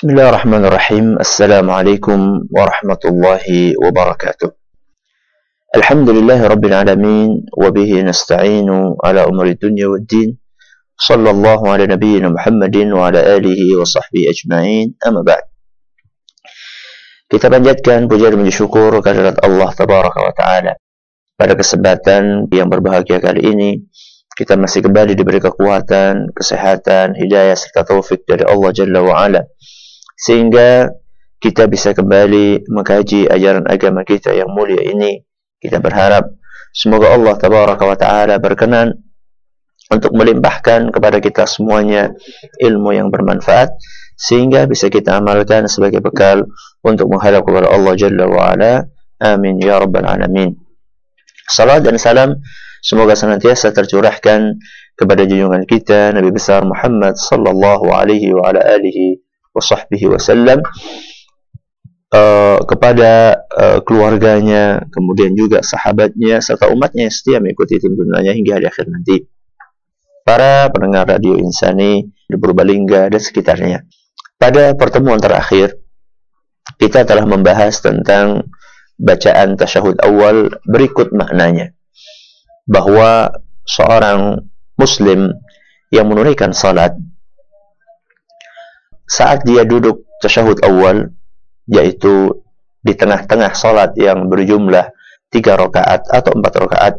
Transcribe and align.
بسم 0.00 0.16
الله 0.16 0.28
الرحمن 0.28 0.64
الرحيم 0.64 1.06
السلام 1.20 1.66
عليكم 1.70 2.18
ورحمة 2.56 3.02
الله 3.04 3.44
وبركاته 3.84 4.48
الحمد 5.76 6.08
لله 6.16 6.40
رب 6.40 6.64
العالمين 6.64 7.30
وبه 7.52 7.90
نستعين 8.08 8.68
على 9.04 9.20
أمر 9.28 9.44
الدنيا 9.44 9.86
والدين 9.92 10.40
صلى 10.96 11.30
الله 11.30 11.60
على 11.72 11.84
نبينا 11.84 12.32
محمد 12.32 12.76
وعلى 12.96 13.20
آله 13.36 13.60
وصحبه 13.76 14.22
أجمعين 14.32 14.96
أما 15.04 15.20
بعد 15.20 15.44
Kita 17.28 17.52
panjatkan 17.52 18.08
puja 18.08 18.32
dan 18.32 18.40
syukur 18.48 19.04
kehadirat 19.04 19.36
Allah 19.44 19.68
Tabaraka 19.68 20.18
wa 20.24 20.32
Ta'ala. 20.32 20.72
Pada 21.36 21.52
kesempatan 21.52 22.48
yang 22.48 22.72
berbahagia 22.72 23.20
kali 23.20 23.52
ini, 23.52 23.84
kita 24.32 24.56
masih 24.56 24.80
kembali 24.80 25.12
diberi 25.12 25.44
kekuatan, 25.44 26.32
kesehatan, 26.32 27.20
hidayah 27.20 27.52
serta 27.52 27.84
taufik 27.84 28.24
dari 28.24 28.48
Allah 28.48 28.72
Jalla 28.72 29.04
wa 29.04 29.28
Ala. 29.28 29.44
Sehingga 30.20 30.92
kita 31.40 31.64
bisa 31.72 31.96
kembali 31.96 32.68
mengkaji 32.68 33.24
ajaran 33.32 33.64
agama 33.64 34.04
kita 34.04 34.36
yang 34.36 34.52
mulia 34.52 34.84
ini. 34.84 35.24
Kita 35.56 35.80
berharap 35.80 36.36
semoga 36.76 37.16
Allah 37.16 37.34
Tabaraka 37.40 37.84
wa 37.88 37.96
Ta'ala 37.96 38.36
berkenan 38.36 38.92
untuk 39.90 40.12
melimpahkan 40.14 40.92
kepada 40.92 41.18
kita 41.18 41.48
semuanya 41.48 42.12
ilmu 42.60 42.94
yang 42.94 43.08
bermanfaat 43.08 43.74
sehingga 44.14 44.68
bisa 44.68 44.92
kita 44.92 45.16
amalkan 45.16 45.64
sebagai 45.66 46.04
bekal 46.04 46.44
untuk 46.84 47.08
menghadap 47.08 47.42
kepada 47.42 47.72
Allah 47.72 47.96
Jalla 47.96 48.24
wa 48.28 48.52
Ala. 48.52 48.84
Amin 49.20 49.56
ya 49.60 49.80
rabbal 49.80 50.04
alamin. 50.04 50.56
Salam 51.48 51.80
dan 51.80 51.96
salam 51.96 52.36
semoga 52.84 53.16
senantiasa 53.16 53.72
tercurahkan 53.72 54.60
kepada 54.94 55.24
junjungan 55.24 55.64
kita 55.64 56.12
Nabi 56.12 56.30
besar 56.32 56.64
Muhammad 56.68 57.16
sallallahu 57.16 57.88
alaihi 57.90 58.32
wa 58.36 58.52
ala 58.52 58.60
alihi 58.60 59.29
wa 59.50 59.62
wasallam 60.14 60.58
uh, 62.14 62.58
kepada 62.66 63.42
uh, 63.50 63.78
keluarganya, 63.82 64.84
kemudian 64.90 65.34
juga 65.34 65.62
sahabatnya 65.62 66.42
serta 66.42 66.70
umatnya 66.70 67.08
yang 67.08 67.14
setia 67.14 67.38
mengikuti 67.38 67.78
tuntunannya 67.78 68.32
hingga 68.34 68.58
hari 68.58 68.66
akhir 68.70 68.86
nanti. 68.90 69.26
Para 70.20 70.68
pendengar 70.70 71.08
radio 71.08 71.34
Insani 71.40 72.04
di 72.04 72.36
Purbalingga 72.36 73.10
dan 73.10 73.18
sekitarnya. 73.20 73.82
Pada 74.36 74.76
pertemuan 74.78 75.18
terakhir, 75.18 75.80
kita 76.78 77.02
telah 77.02 77.26
membahas 77.26 77.82
tentang 77.82 78.46
bacaan 79.00 79.56
tasyahud 79.56 79.98
awal 80.04 80.52
berikut 80.68 81.10
maknanya. 81.10 81.72
Bahwa 82.68 83.32
seorang 83.66 84.44
muslim 84.78 85.34
yang 85.90 86.06
menunaikan 86.06 86.54
salat 86.54 86.94
saat 89.10 89.42
dia 89.42 89.66
duduk 89.66 90.06
tasyahud 90.22 90.62
awal 90.62 91.10
yaitu 91.66 92.46
di 92.80 92.94
tengah-tengah 92.94 93.50
salat 93.58 93.90
yang 93.98 94.30
berjumlah 94.30 94.94
tiga 95.34 95.58
rakaat 95.58 96.06
atau 96.06 96.38
empat 96.38 96.54
rakaat 96.62 96.94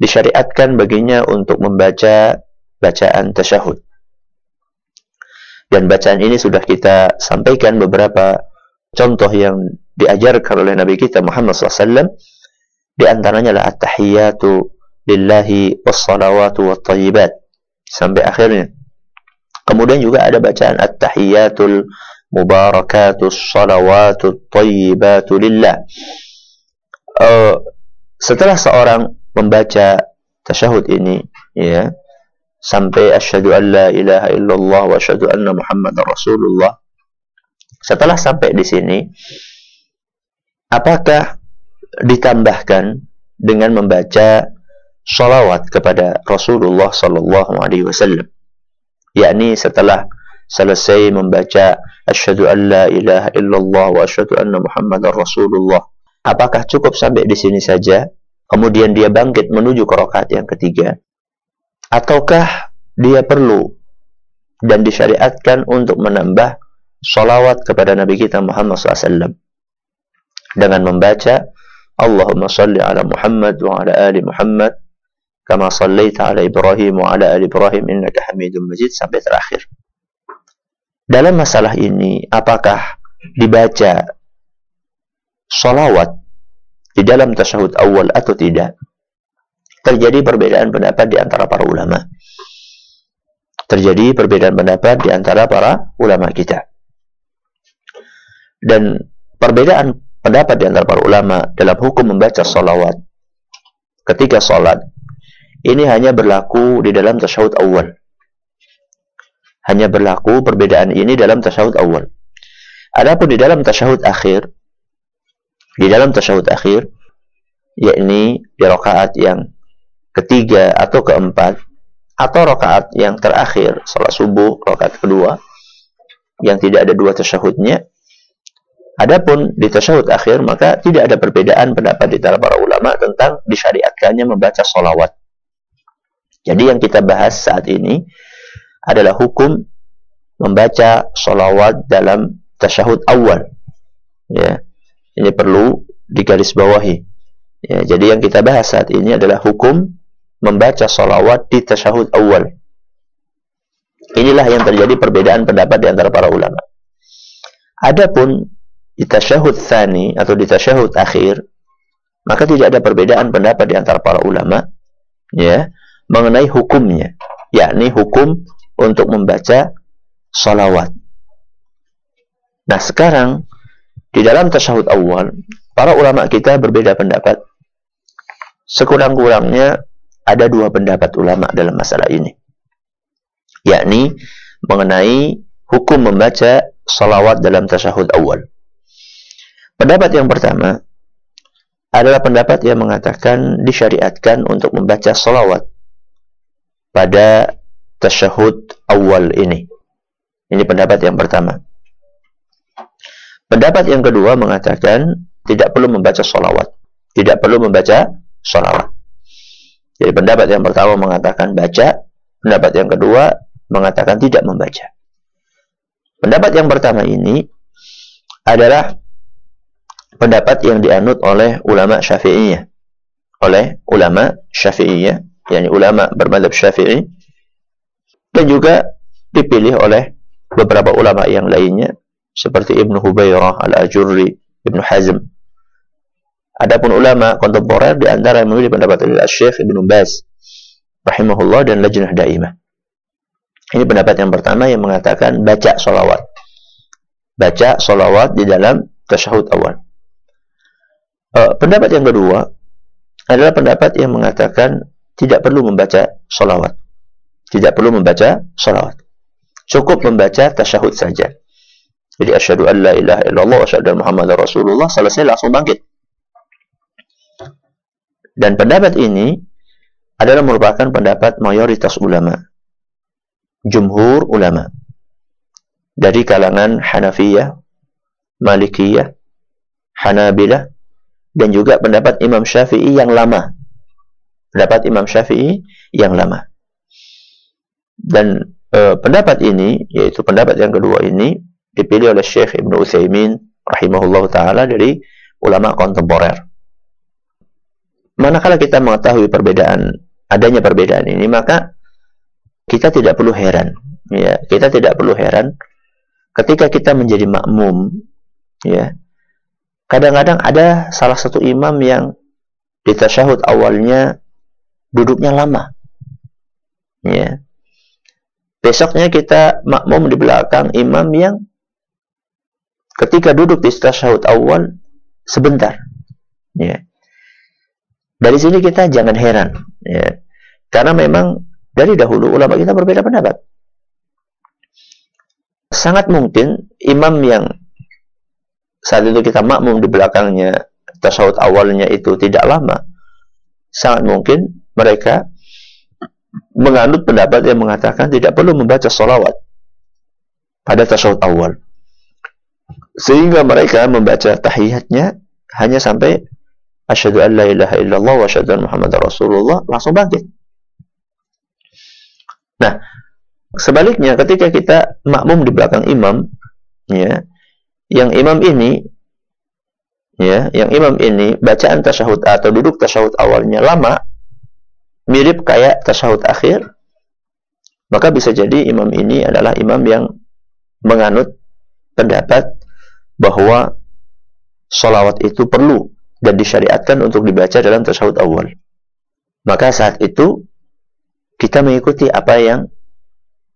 disyariatkan 0.00 0.80
baginya 0.80 1.28
untuk 1.28 1.60
membaca 1.60 2.40
bacaan 2.80 3.36
tasyahud 3.36 3.84
dan 5.70 5.86
bacaan 5.86 6.18
ini 6.18 6.34
sudah 6.34 6.64
kita 6.66 7.14
sampaikan 7.22 7.78
beberapa 7.78 8.42
contoh 8.90 9.30
yang 9.30 9.54
diajarkan 9.94 10.66
oleh 10.66 10.74
Nabi 10.74 10.98
kita 10.98 11.22
Muhammad 11.22 11.54
SAW. 11.54 12.10
Di 12.98 13.06
antaranya 13.06 13.54
lah 13.54 13.64
at-tahiyyatu 13.70 14.66
lillahi 15.06 15.78
was-salawatu 15.86 16.74
wat-tayyibat. 16.74 17.30
Sampai 17.86 18.26
akhirnya. 18.26 18.74
Kemudian 19.66 20.02
juga 20.02 20.26
ada 20.26 20.42
bacaan 20.42 20.80
at-tahiyyatul 20.80 21.86
mubarakatus 22.32 23.36
salawatu 23.52 24.46
tayyibatu 24.50 25.38
lillah. 25.38 25.84
Uh, 27.20 27.60
setelah 28.16 28.56
seorang 28.56 29.10
membaca 29.36 30.00
tasyahud 30.42 30.88
ini, 30.88 31.22
ya, 31.54 31.92
sampai 32.60 33.16
asyhadu 33.16 33.56
an 33.56 33.72
la 33.72 33.86
ilaha 33.88 34.28
illallah 34.36 34.82
wa 34.92 34.94
asyhadu 35.00 35.32
anna 35.32 35.56
muhammadar 35.56 36.04
rasulullah 36.04 36.76
setelah 37.80 38.20
sampai 38.20 38.52
di 38.52 38.60
sini 38.60 38.98
apakah 40.68 41.40
ditambahkan 42.04 43.00
dengan 43.40 43.72
membaca 43.72 44.52
salawat 45.00 45.72
kepada 45.72 46.20
Rasulullah 46.28 46.92
sallallahu 46.92 47.56
alaihi 47.56 47.88
wasallam 47.88 48.28
yakni 49.16 49.54
setelah 49.58 50.06
selesai 50.50 51.14
membaca 51.14 51.78
asyhadu 52.06 52.50
an 52.50 52.58
la 52.66 52.84
ilaha 52.90 53.30
illallah 53.38 53.86
wa 53.94 54.00
asyhadu 54.02 54.34
anna 54.38 54.58
muhammadar 54.58 55.14
rasulullah. 55.14 55.82
Apakah 56.20 56.66
cukup 56.68 56.92
sampai 56.98 57.24
di 57.24 57.38
sini 57.38 57.62
saja? 57.62 58.04
Kemudian 58.50 58.92
dia 58.92 59.08
bangkit 59.08 59.48
menuju 59.48 59.86
ke 59.86 59.94
rakaat 59.94 60.28
yang 60.34 60.44
ketiga. 60.44 60.98
Ataukah 61.86 62.74
dia 62.98 63.22
perlu 63.22 63.70
dan 64.60 64.84
disyariatkan 64.84 65.64
untuk 65.70 65.96
menambah 66.02 66.58
salawat 67.00 67.64
kepada 67.64 67.96
Nabi 67.96 68.20
kita 68.20 68.44
Muhammad 68.44 68.76
SAW 68.76 69.32
dengan 70.52 70.80
membaca 70.84 71.48
Allahumma 72.00 72.48
salli 72.48 72.80
ala 72.80 73.04
Muhammad 73.04 73.56
wa 73.60 73.80
ala 73.80 73.92
ali 73.92 74.20
Muhammad 74.20 74.76
kama 75.50 75.66
sallaita 75.66 76.30
ala 76.30 76.46
Ibrahim 76.46 77.02
wa 77.02 77.10
ala 77.10 77.34
ali 77.34 77.50
Ibrahim 77.50 77.82
innaka 77.90 78.30
Hamidum 78.30 78.70
Majid 78.70 78.94
sampai 78.94 79.18
terakhir. 79.18 79.66
Dalam 81.10 81.34
masalah 81.34 81.74
ini 81.74 82.22
apakah 82.30 83.02
dibaca 83.34 84.14
salawat 85.50 86.14
di 86.94 87.02
dalam 87.02 87.34
tasyahud 87.34 87.74
awal 87.74 88.14
atau 88.14 88.38
tidak? 88.38 88.78
terjadi 89.80 90.20
perbedaan 90.20 90.68
pendapat 90.68 91.06
di 91.08 91.16
antara 91.16 91.48
para 91.48 91.64
ulama. 91.64 91.98
Terjadi 93.64 94.12
perbedaan 94.12 94.54
pendapat 94.58 94.96
di 95.00 95.08
antara 95.14 95.46
para 95.46 95.94
ulama 95.96 96.28
kita. 96.34 96.68
Dan 98.60 98.98
perbedaan 99.40 99.96
pendapat 100.20 100.56
di 100.60 100.64
antara 100.68 100.84
para 100.84 101.00
ulama 101.00 101.48
dalam 101.56 101.78
hukum 101.80 102.12
membaca 102.12 102.44
salawat 102.44 102.92
ketika 104.04 104.42
salat 104.42 104.84
ini 105.60 105.84
hanya 105.84 106.16
berlaku 106.16 106.80
di 106.80 106.90
dalam 106.94 107.20
tasyahud 107.20 107.56
awal. 107.60 107.92
Hanya 109.68 109.92
berlaku 109.92 110.40
perbedaan 110.40 110.90
ini 110.90 111.14
dalam 111.14 111.44
tasyahud 111.44 111.76
awal. 111.76 112.08
Adapun 112.96 113.28
di 113.28 113.36
dalam 113.36 113.60
tasyahud 113.60 114.02
akhir, 114.02 114.48
di 115.76 115.86
dalam 115.86 116.10
tasyahud 116.10 116.48
akhir, 116.48 116.88
yakni 117.78 118.40
di 118.42 118.64
rakaat 118.64 119.14
yang 119.20 119.52
ketiga 120.10 120.74
atau 120.74 121.06
keempat 121.06 121.60
atau 122.18 122.40
rakaat 122.44 122.92
yang 122.98 123.16
terakhir 123.16 123.80
salat 123.88 124.12
subuh 124.12 124.60
rakaat 124.66 125.00
kedua 125.00 125.40
yang 126.44 126.60
tidak 126.60 126.84
ada 126.84 126.92
dua 126.92 127.14
tasyahudnya 127.16 127.86
adapun 129.00 129.54
di 129.56 129.70
tasyahud 129.70 130.04
akhir 130.10 130.42
maka 130.44 130.76
tidak 130.82 131.08
ada 131.08 131.16
perbedaan 131.16 131.72
pendapat 131.72 132.10
di 132.10 132.18
antara 132.20 132.36
para 132.36 132.60
ulama 132.60 132.92
tentang 133.00 133.40
disyariatkannya 133.48 134.28
membaca 134.28 134.60
solawat 134.66 135.19
jadi 136.50 136.74
yang 136.74 136.78
kita 136.82 137.00
bahas 137.06 137.46
saat 137.46 137.70
ini 137.70 138.02
adalah 138.82 139.14
hukum 139.14 139.62
membaca 140.42 141.06
solawat 141.14 141.86
dalam 141.86 142.42
tasyahud 142.58 143.06
awal 143.06 143.46
ya 144.26 144.58
ini 145.14 145.30
perlu 145.30 145.86
digarisbawahi 146.10 146.96
ya 147.62 147.78
jadi 147.86 148.16
yang 148.16 148.20
kita 148.20 148.42
bahas 148.42 148.74
saat 148.74 148.90
ini 148.90 149.14
adalah 149.14 149.38
hukum 149.38 150.00
membaca 150.40 150.88
salawat 150.88 151.46
di 151.52 151.60
tasyahud 151.62 152.08
awal. 152.16 152.48
Inilah 154.16 154.46
yang 154.48 154.64
terjadi 154.66 154.96
perbedaan 154.96 155.46
pendapat 155.46 155.78
di 155.78 155.86
antara 155.86 156.10
para 156.10 156.32
ulama. 156.32 156.58
Adapun 157.80 158.42
di 158.96 159.04
tasyahud 159.06 159.54
tsani 159.54 160.16
atau 160.18 160.34
di 160.34 160.44
tasyahud 160.48 160.90
akhir, 160.96 161.40
maka 162.26 162.42
tidak 162.44 162.74
ada 162.74 162.80
perbedaan 162.82 163.30
pendapat 163.30 163.64
di 163.68 163.76
antara 163.78 164.02
para 164.02 164.20
ulama 164.26 164.60
ya 165.32 165.70
mengenai 166.10 166.50
hukumnya, 166.50 167.14
yakni 167.54 167.86
hukum 167.94 168.42
untuk 168.74 169.06
membaca 169.06 169.70
salawat. 170.34 170.90
Nah, 172.66 172.80
sekarang 172.82 173.46
di 174.10 174.26
dalam 174.26 174.50
tasyahud 174.50 174.90
awal, 174.90 175.30
para 175.70 175.94
ulama 175.94 176.26
kita 176.26 176.58
berbeda 176.58 176.98
pendapat. 176.98 177.38
Sekurang-kurangnya 178.66 179.82
ada 180.26 180.46
dua 180.50 180.70
pendapat 180.70 181.14
ulama 181.18 181.46
dalam 181.54 181.78
masalah 181.78 182.06
ini. 182.10 182.34
Yakni 183.62 184.14
mengenai 184.66 185.38
hukum 185.70 186.10
membaca 186.10 186.74
salawat 186.86 187.38
dalam 187.38 187.70
tasyahud 187.70 188.10
awal. 188.14 188.50
Pendapat 189.78 190.10
yang 190.14 190.26
pertama 190.26 190.82
adalah 191.90 192.22
pendapat 192.22 192.62
yang 192.66 192.78
mengatakan 192.78 193.62
disyariatkan 193.66 194.46
untuk 194.46 194.70
membaca 194.74 195.10
salawat 195.10 195.69
pada 196.90 197.58
tasyahud 198.02 198.74
awal 198.90 199.30
ini. 199.34 199.66
Ini 200.50 200.62
pendapat 200.66 200.98
yang 201.06 201.14
pertama. 201.14 201.62
Pendapat 203.46 203.86
yang 203.86 204.02
kedua 204.02 204.34
mengatakan 204.38 205.26
tidak 205.46 205.74
perlu 205.74 205.90
membaca 205.90 206.22
sholawat. 206.22 206.70
Tidak 207.10 207.38
perlu 207.42 207.62
membaca 207.62 208.06
sholawat. 208.42 208.90
Jadi 210.00 210.12
pendapat 210.14 210.46
yang 210.48 210.62
pertama 210.62 210.96
mengatakan 210.96 211.52
baca, 211.52 212.08
pendapat 212.40 212.72
yang 212.72 212.88
kedua 212.88 213.30
mengatakan 213.68 214.16
tidak 214.16 214.42
membaca. 214.42 214.86
Pendapat 216.20 216.50
yang 216.56 216.68
pertama 216.68 217.04
ini 217.04 217.44
adalah 218.44 218.96
pendapat 220.16 220.64
yang 220.64 220.80
dianut 220.80 221.20
oleh 221.24 221.60
ulama 221.64 222.00
Syafi'iyah. 222.00 222.64
Oleh 223.40 223.80
ulama 223.88 224.36
Syafi'iyah, 224.52 225.29
yakni 225.50 225.68
ulama 225.68 226.06
bermadhab 226.14 226.54
Syafi'i 226.54 227.04
dan 228.30 228.44
juga 228.46 228.86
dipilih 229.34 229.76
oleh 229.78 230.14
beberapa 230.50 230.94
ulama 230.94 231.26
yang 231.26 231.50
lainnya 231.50 231.94
seperti 232.30 232.78
Ibnu 232.78 233.02
Hubairah 233.02 233.58
Al-Ajurri, 233.58 234.30
Ibnu 234.64 234.82
Hazm 234.82 235.18
Adapun 236.60 236.92
ulama 236.92 237.40
kontemporer 237.40 237.96
di 237.96 238.04
antara 238.04 238.44
yang 238.44 238.52
memilih 238.52 238.68
pendapat 238.68 239.08
adalah 239.08 239.24
Syekh 239.24 239.64
Ibnu 239.64 239.88
Baz 239.88 240.20
rahimahullah 241.08 241.72
dan 241.72 241.80
Lajnah 241.80 242.12
Daimah. 242.12 242.52
Ini 243.72 243.88
pendapat 243.88 244.20
yang 244.20 244.28
pertama 244.28 244.68
yang 244.68 244.84
mengatakan 244.84 245.40
baca 245.40 245.80
solawat. 245.80 246.20
Baca 247.32 247.80
solawat 247.80 248.36
di 248.36 248.44
dalam 248.44 248.76
tasyahud 249.08 249.48
awal. 249.56 249.80
Uh, 251.32 251.56
pendapat 251.56 251.96
yang 251.96 252.04
kedua 252.04 252.44
adalah 253.24 253.56
pendapat 253.56 253.96
yang 253.96 254.12
mengatakan 254.12 254.84
tidak 255.20 255.44
perlu 255.44 255.68
membaca 255.68 256.16
solawat. 256.24 256.80
Tidak 257.52 257.76
perlu 257.76 257.92
membaca 257.92 258.40
solawat. 258.56 258.96
Cukup 259.68 260.00
membaca 260.08 260.48
tasyahud 260.56 260.96
saja. 260.96 261.28
Jadi 262.16 262.30
asyhadu 262.32 262.64
an 262.64 262.80
la 262.80 262.96
ilaha 262.96 263.22
illallah 263.28 263.60
asyhadu 263.68 264.00
Muhammad 264.00 264.32
Rasulullah 264.32 264.88
selesai 264.88 265.28
langsung 265.28 265.52
bangkit. 265.52 265.84
Dan 268.32 268.56
pendapat 268.56 268.96
ini 268.96 269.36
adalah 270.16 270.40
merupakan 270.40 270.88
pendapat 270.88 271.36
mayoritas 271.44 272.00
ulama. 272.00 272.40
Jumhur 273.60 274.24
ulama. 274.24 274.72
Dari 275.92 276.24
kalangan 276.24 276.80
Hanafiyah, 276.80 277.60
Malikiyah, 278.40 279.12
Hanabilah, 280.00 280.64
dan 281.36 281.48
juga 281.52 281.76
pendapat 281.76 282.24
Imam 282.24 282.40
Syafi'i 282.48 282.96
yang 282.96 283.12
lama. 283.12 283.59
Pendapat 284.50 284.86
Imam 284.90 285.06
Syafi'i 285.06 285.62
yang 285.94 286.14
lama. 286.18 286.42
Dan 287.94 288.56
e, 288.70 288.80
pendapat 288.98 289.38
ini, 289.46 289.86
yaitu 289.90 290.26
pendapat 290.26 290.58
yang 290.58 290.74
kedua 290.74 291.02
ini, 291.06 291.38
dipilih 291.70 292.12
oleh 292.14 292.24
Syekh 292.24 292.58
Ibn 292.58 292.72
Utsaimin 292.74 293.38
rahimahullah 293.62 294.24
ta'ala 294.26 294.66
dari 294.66 294.98
ulama 295.44 295.78
kontemporer. 295.78 296.50
Manakala 298.20 298.60
kita 298.60 298.82
mengetahui 298.82 299.30
perbedaan 299.30 299.94
adanya 300.30 300.60
perbedaan 300.60 301.06
ini, 301.08 301.26
maka 301.30 301.74
kita 302.70 302.94
tidak 302.94 303.18
perlu 303.18 303.34
heran. 303.34 303.74
Ya, 304.10 304.38
kita 304.46 304.70
tidak 304.70 304.98
perlu 304.98 305.14
heran 305.14 305.54
ketika 306.34 306.70
kita 306.70 306.94
menjadi 306.94 307.26
makmum. 307.26 307.90
Ya, 308.62 308.94
kadang-kadang 309.88 310.38
ada 310.38 310.92
salah 310.92 311.16
satu 311.16 311.40
imam 311.40 311.80
yang 311.80 312.12
di 312.84 312.92
tasyahud 312.92 313.40
awalnya 313.44 314.20
duduknya 314.90 315.34
lama. 315.34 315.70
Ya. 317.06 317.40
Besoknya 318.60 319.08
kita 319.08 319.64
makmum 319.64 320.12
di 320.12 320.16
belakang 320.20 320.68
imam 320.76 321.08
yang 321.16 321.34
ketika 323.00 323.32
duduk 323.32 323.64
di 323.64 323.72
tasyahud 323.72 324.28
awal 324.28 324.76
sebentar. 325.24 325.80
Ya. 326.52 326.84
Dari 328.20 328.36
sini 328.36 328.60
kita 328.60 328.92
jangan 328.92 329.16
heran, 329.16 329.56
ya. 329.80 330.20
Karena 330.68 330.92
memang 330.92 331.40
dari 331.72 331.96
dahulu 331.96 332.36
ulama 332.36 332.60
kita 332.60 332.76
berbeda 332.76 333.00
pendapat. 333.00 333.40
Sangat 335.72 336.12
mungkin 336.12 336.68
imam 336.84 337.24
yang 337.24 337.48
saat 338.84 339.08
itu 339.08 339.24
kita 339.24 339.40
makmum 339.40 339.80
di 339.80 339.88
belakangnya 339.88 340.68
tasawuf 341.00 341.40
awalnya 341.40 341.88
itu 341.88 342.20
tidak 342.20 342.44
lama, 342.44 342.84
sangat 343.72 344.04
mungkin 344.04 344.59
mereka 344.74 345.26
menganut 346.54 347.02
pendapat 347.02 347.42
yang 347.46 347.58
mengatakan 347.58 348.10
tidak 348.10 348.34
perlu 348.34 348.54
membaca 348.54 348.86
solawat 348.86 349.34
pada 350.62 350.86
tasawuf 350.86 351.18
awal. 351.24 351.58
Sehingga 352.94 353.42
mereka 353.42 353.88
membaca 353.90 354.36
tahiyatnya 354.36 355.18
hanya 355.58 355.78
sampai 355.80 356.22
asyhadu 356.86 357.22
an 357.22 357.32
la 357.38 357.46
ilaha 357.48 357.76
illallah 357.80 358.14
wa 358.22 358.24
asyhadu 358.26 358.54
anna 358.54 358.66
muhammadar 358.66 359.00
rasulullah 359.02 359.62
langsung 359.66 359.94
bangkit. 359.96 360.26
Nah, 362.60 362.76
sebaliknya 363.56 364.14
ketika 364.20 364.52
kita 364.52 364.78
makmum 365.08 365.48
di 365.48 365.50
belakang 365.54 365.88
imam 365.88 366.28
ya, 366.92 367.24
yang 367.88 368.12
imam 368.12 368.38
ini 368.44 368.84
ya, 370.20 370.52
yang 370.52 370.68
imam 370.70 371.00
ini 371.00 371.40
bacaan 371.40 371.80
tasyahud 371.80 372.20
atau 372.20 372.52
duduk 372.52 372.76
tasyahud 372.76 373.16
awalnya 373.16 373.64
lama 373.64 374.09
mirip 375.08 375.46
kayak 375.46 375.84
tasyahud 375.86 376.24
akhir, 376.26 376.68
maka 377.90 378.08
bisa 378.14 378.30
jadi 378.30 378.66
imam 378.70 378.90
ini 378.94 379.26
adalah 379.26 379.54
imam 379.56 379.82
yang 379.86 380.04
menganut 380.84 381.36
pendapat 381.96 382.48
bahwa 383.20 383.76
solawat 384.70 385.20
itu 385.26 385.44
perlu 385.50 385.90
dan 386.22 386.38
disyariatkan 386.38 387.00
untuk 387.02 387.26
dibaca 387.26 387.58
dalam 387.60 387.82
tasawuf 387.82 388.16
awal. 388.20 388.46
Maka 389.44 389.72
saat 389.72 389.98
itu 390.04 390.44
kita 391.40 391.64
mengikuti 391.64 392.06
apa 392.06 392.36
yang 392.36 392.60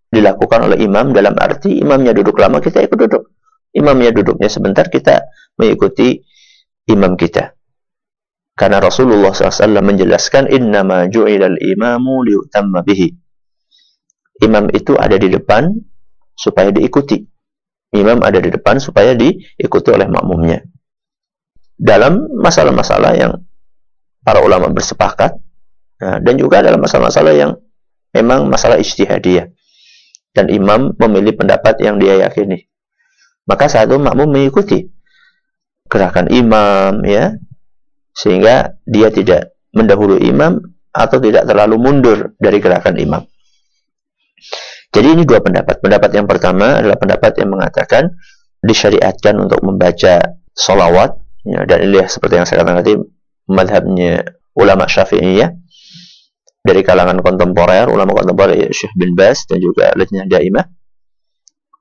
dilakukan 0.08 0.70
oleh 0.70 0.78
imam 0.80 1.12
dalam 1.12 1.36
arti 1.36 1.82
imamnya 1.82 2.16
duduk 2.16 2.38
lama 2.40 2.58
kita 2.58 2.82
ikut 2.84 2.98
duduk. 2.98 3.22
Imamnya 3.74 4.14
duduknya 4.14 4.46
sebentar 4.46 4.86
kita 4.86 5.26
mengikuti 5.58 6.22
imam 6.88 7.18
kita. 7.18 7.52
Karena 8.54 8.78
Rasulullah 8.78 9.34
SAW 9.34 9.82
menjelaskan 9.82 10.46
innama 10.46 11.10
ju'ilal 11.10 11.58
imamu 11.58 12.22
liutamma 12.22 12.86
bihi. 12.86 13.10
Imam 14.42 14.70
itu 14.70 14.94
ada 14.94 15.18
di 15.18 15.26
depan 15.26 15.74
supaya 16.38 16.70
diikuti. 16.70 17.18
Imam 17.94 18.22
ada 18.22 18.38
di 18.38 18.50
depan 18.50 18.78
supaya 18.78 19.14
diikuti 19.14 19.90
oleh 19.90 20.06
makmumnya 20.06 20.62
dalam 21.78 22.30
masalah-masalah 22.38 23.12
yang 23.18 23.32
para 24.22 24.40
ulama 24.40 24.70
bersepakat 24.70 25.36
nah, 25.98 26.18
dan 26.22 26.34
juga 26.38 26.62
dalam 26.62 26.78
masalah-masalah 26.78 27.34
yang 27.34 27.52
memang 28.14 28.46
masalah 28.46 28.78
ijtihadiyah 28.78 29.50
dan 30.34 30.46
imam 30.50 30.94
memilih 30.98 31.34
pendapat 31.34 31.82
yang 31.82 31.98
dia 31.98 32.24
yakini 32.26 32.70
maka 33.44 33.66
saat 33.66 33.90
itu 33.90 33.98
makmum 33.98 34.30
mengikuti 34.30 34.88
gerakan 35.90 36.30
imam 36.30 37.02
ya 37.04 37.34
sehingga 38.14 38.78
dia 38.86 39.10
tidak 39.10 39.58
mendahului 39.74 40.22
imam 40.24 40.62
atau 40.94 41.18
tidak 41.18 41.44
terlalu 41.50 41.76
mundur 41.76 42.18
dari 42.38 42.62
gerakan 42.62 42.94
imam 42.96 43.22
jadi 44.94 45.18
ini 45.18 45.26
dua 45.26 45.42
pendapat 45.42 45.82
pendapat 45.82 46.10
yang 46.14 46.26
pertama 46.30 46.78
adalah 46.78 46.94
pendapat 46.94 47.42
yang 47.42 47.50
mengatakan 47.50 48.14
disyariatkan 48.62 49.34
untuk 49.36 49.60
membaca 49.66 50.38
solawat 50.54 51.24
Ya, 51.44 51.60
dan 51.68 51.84
ini 51.84 52.00
seperti 52.08 52.40
yang 52.40 52.48
saya 52.48 52.64
katakan 52.64 52.80
tadi 52.80 52.96
madhabnya 53.52 54.24
ulama 54.56 54.88
syafi'iyah 54.88 55.52
dari 56.64 56.80
kalangan 56.80 57.20
kontemporer, 57.20 57.92
ulama 57.92 58.16
kontemporer 58.16 58.56
ya, 58.56 58.68
Syekh 58.72 58.96
bin 58.96 59.12
Bas 59.12 59.44
dan 59.44 59.60
juga 59.60 59.92
Lajnah 59.92 60.24
Daimah. 60.24 60.64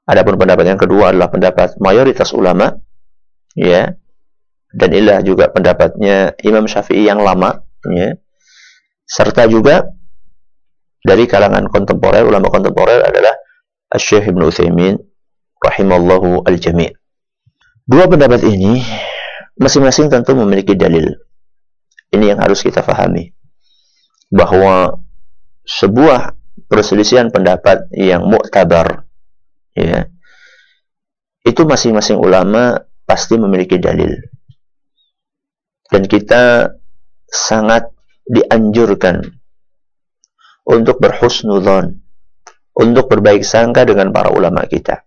Adapun 0.03 0.35
pendapat 0.35 0.67
yang 0.67 0.75
kedua 0.75 1.15
adalah 1.15 1.31
pendapat 1.31 1.79
mayoritas 1.79 2.35
ulama, 2.35 2.75
ya. 3.55 3.95
Dan 4.73 4.89
inilah 4.89 5.21
juga 5.21 5.53
pendapatnya 5.53 6.33
Imam 6.41 6.65
Syafi'i 6.65 7.05
yang 7.05 7.21
lama, 7.21 7.61
ya. 7.93 8.17
Serta 9.05 9.45
juga 9.45 9.85
dari 11.05 11.29
kalangan 11.29 11.69
kontemporer, 11.69 12.25
ulama 12.25 12.49
kontemporer 12.49 13.05
adalah 13.05 13.37
Syekh 13.93 14.33
Ibn 14.33 14.41
Utsaimin 14.49 14.97
rahimallahu 15.61 16.49
al-jami'. 16.49 16.89
Dua 17.85 18.09
pendapat 18.09 18.41
ini 18.47 18.81
Masing-masing 19.53 20.09
tentu 20.09 20.33
memiliki 20.33 20.73
dalil. 20.73 21.13
Ini 22.09 22.33
yang 22.33 22.39
harus 22.41 22.65
kita 22.65 22.81
fahami. 22.81 23.29
Bahwa 24.33 24.97
sebuah 25.61 26.33
perselisihan 26.65 27.29
pendapat 27.29 27.89
yang 27.93 28.25
muktabar 28.25 29.05
ya 29.73 30.05
itu 31.45 31.61
masing-masing 31.65 32.17
ulama 32.17 32.81
pasti 33.05 33.37
memiliki 33.37 33.77
dalil. 33.77 34.09
Dan 35.93 36.09
kita 36.09 36.73
sangat 37.29 37.93
dianjurkan 38.25 39.21
untuk 40.65 40.97
berhusnudzon, 40.97 42.01
untuk 42.73 43.05
berbaik 43.13 43.45
sangka 43.45 43.85
dengan 43.85 44.09
para 44.09 44.33
ulama 44.33 44.65
kita. 44.65 45.05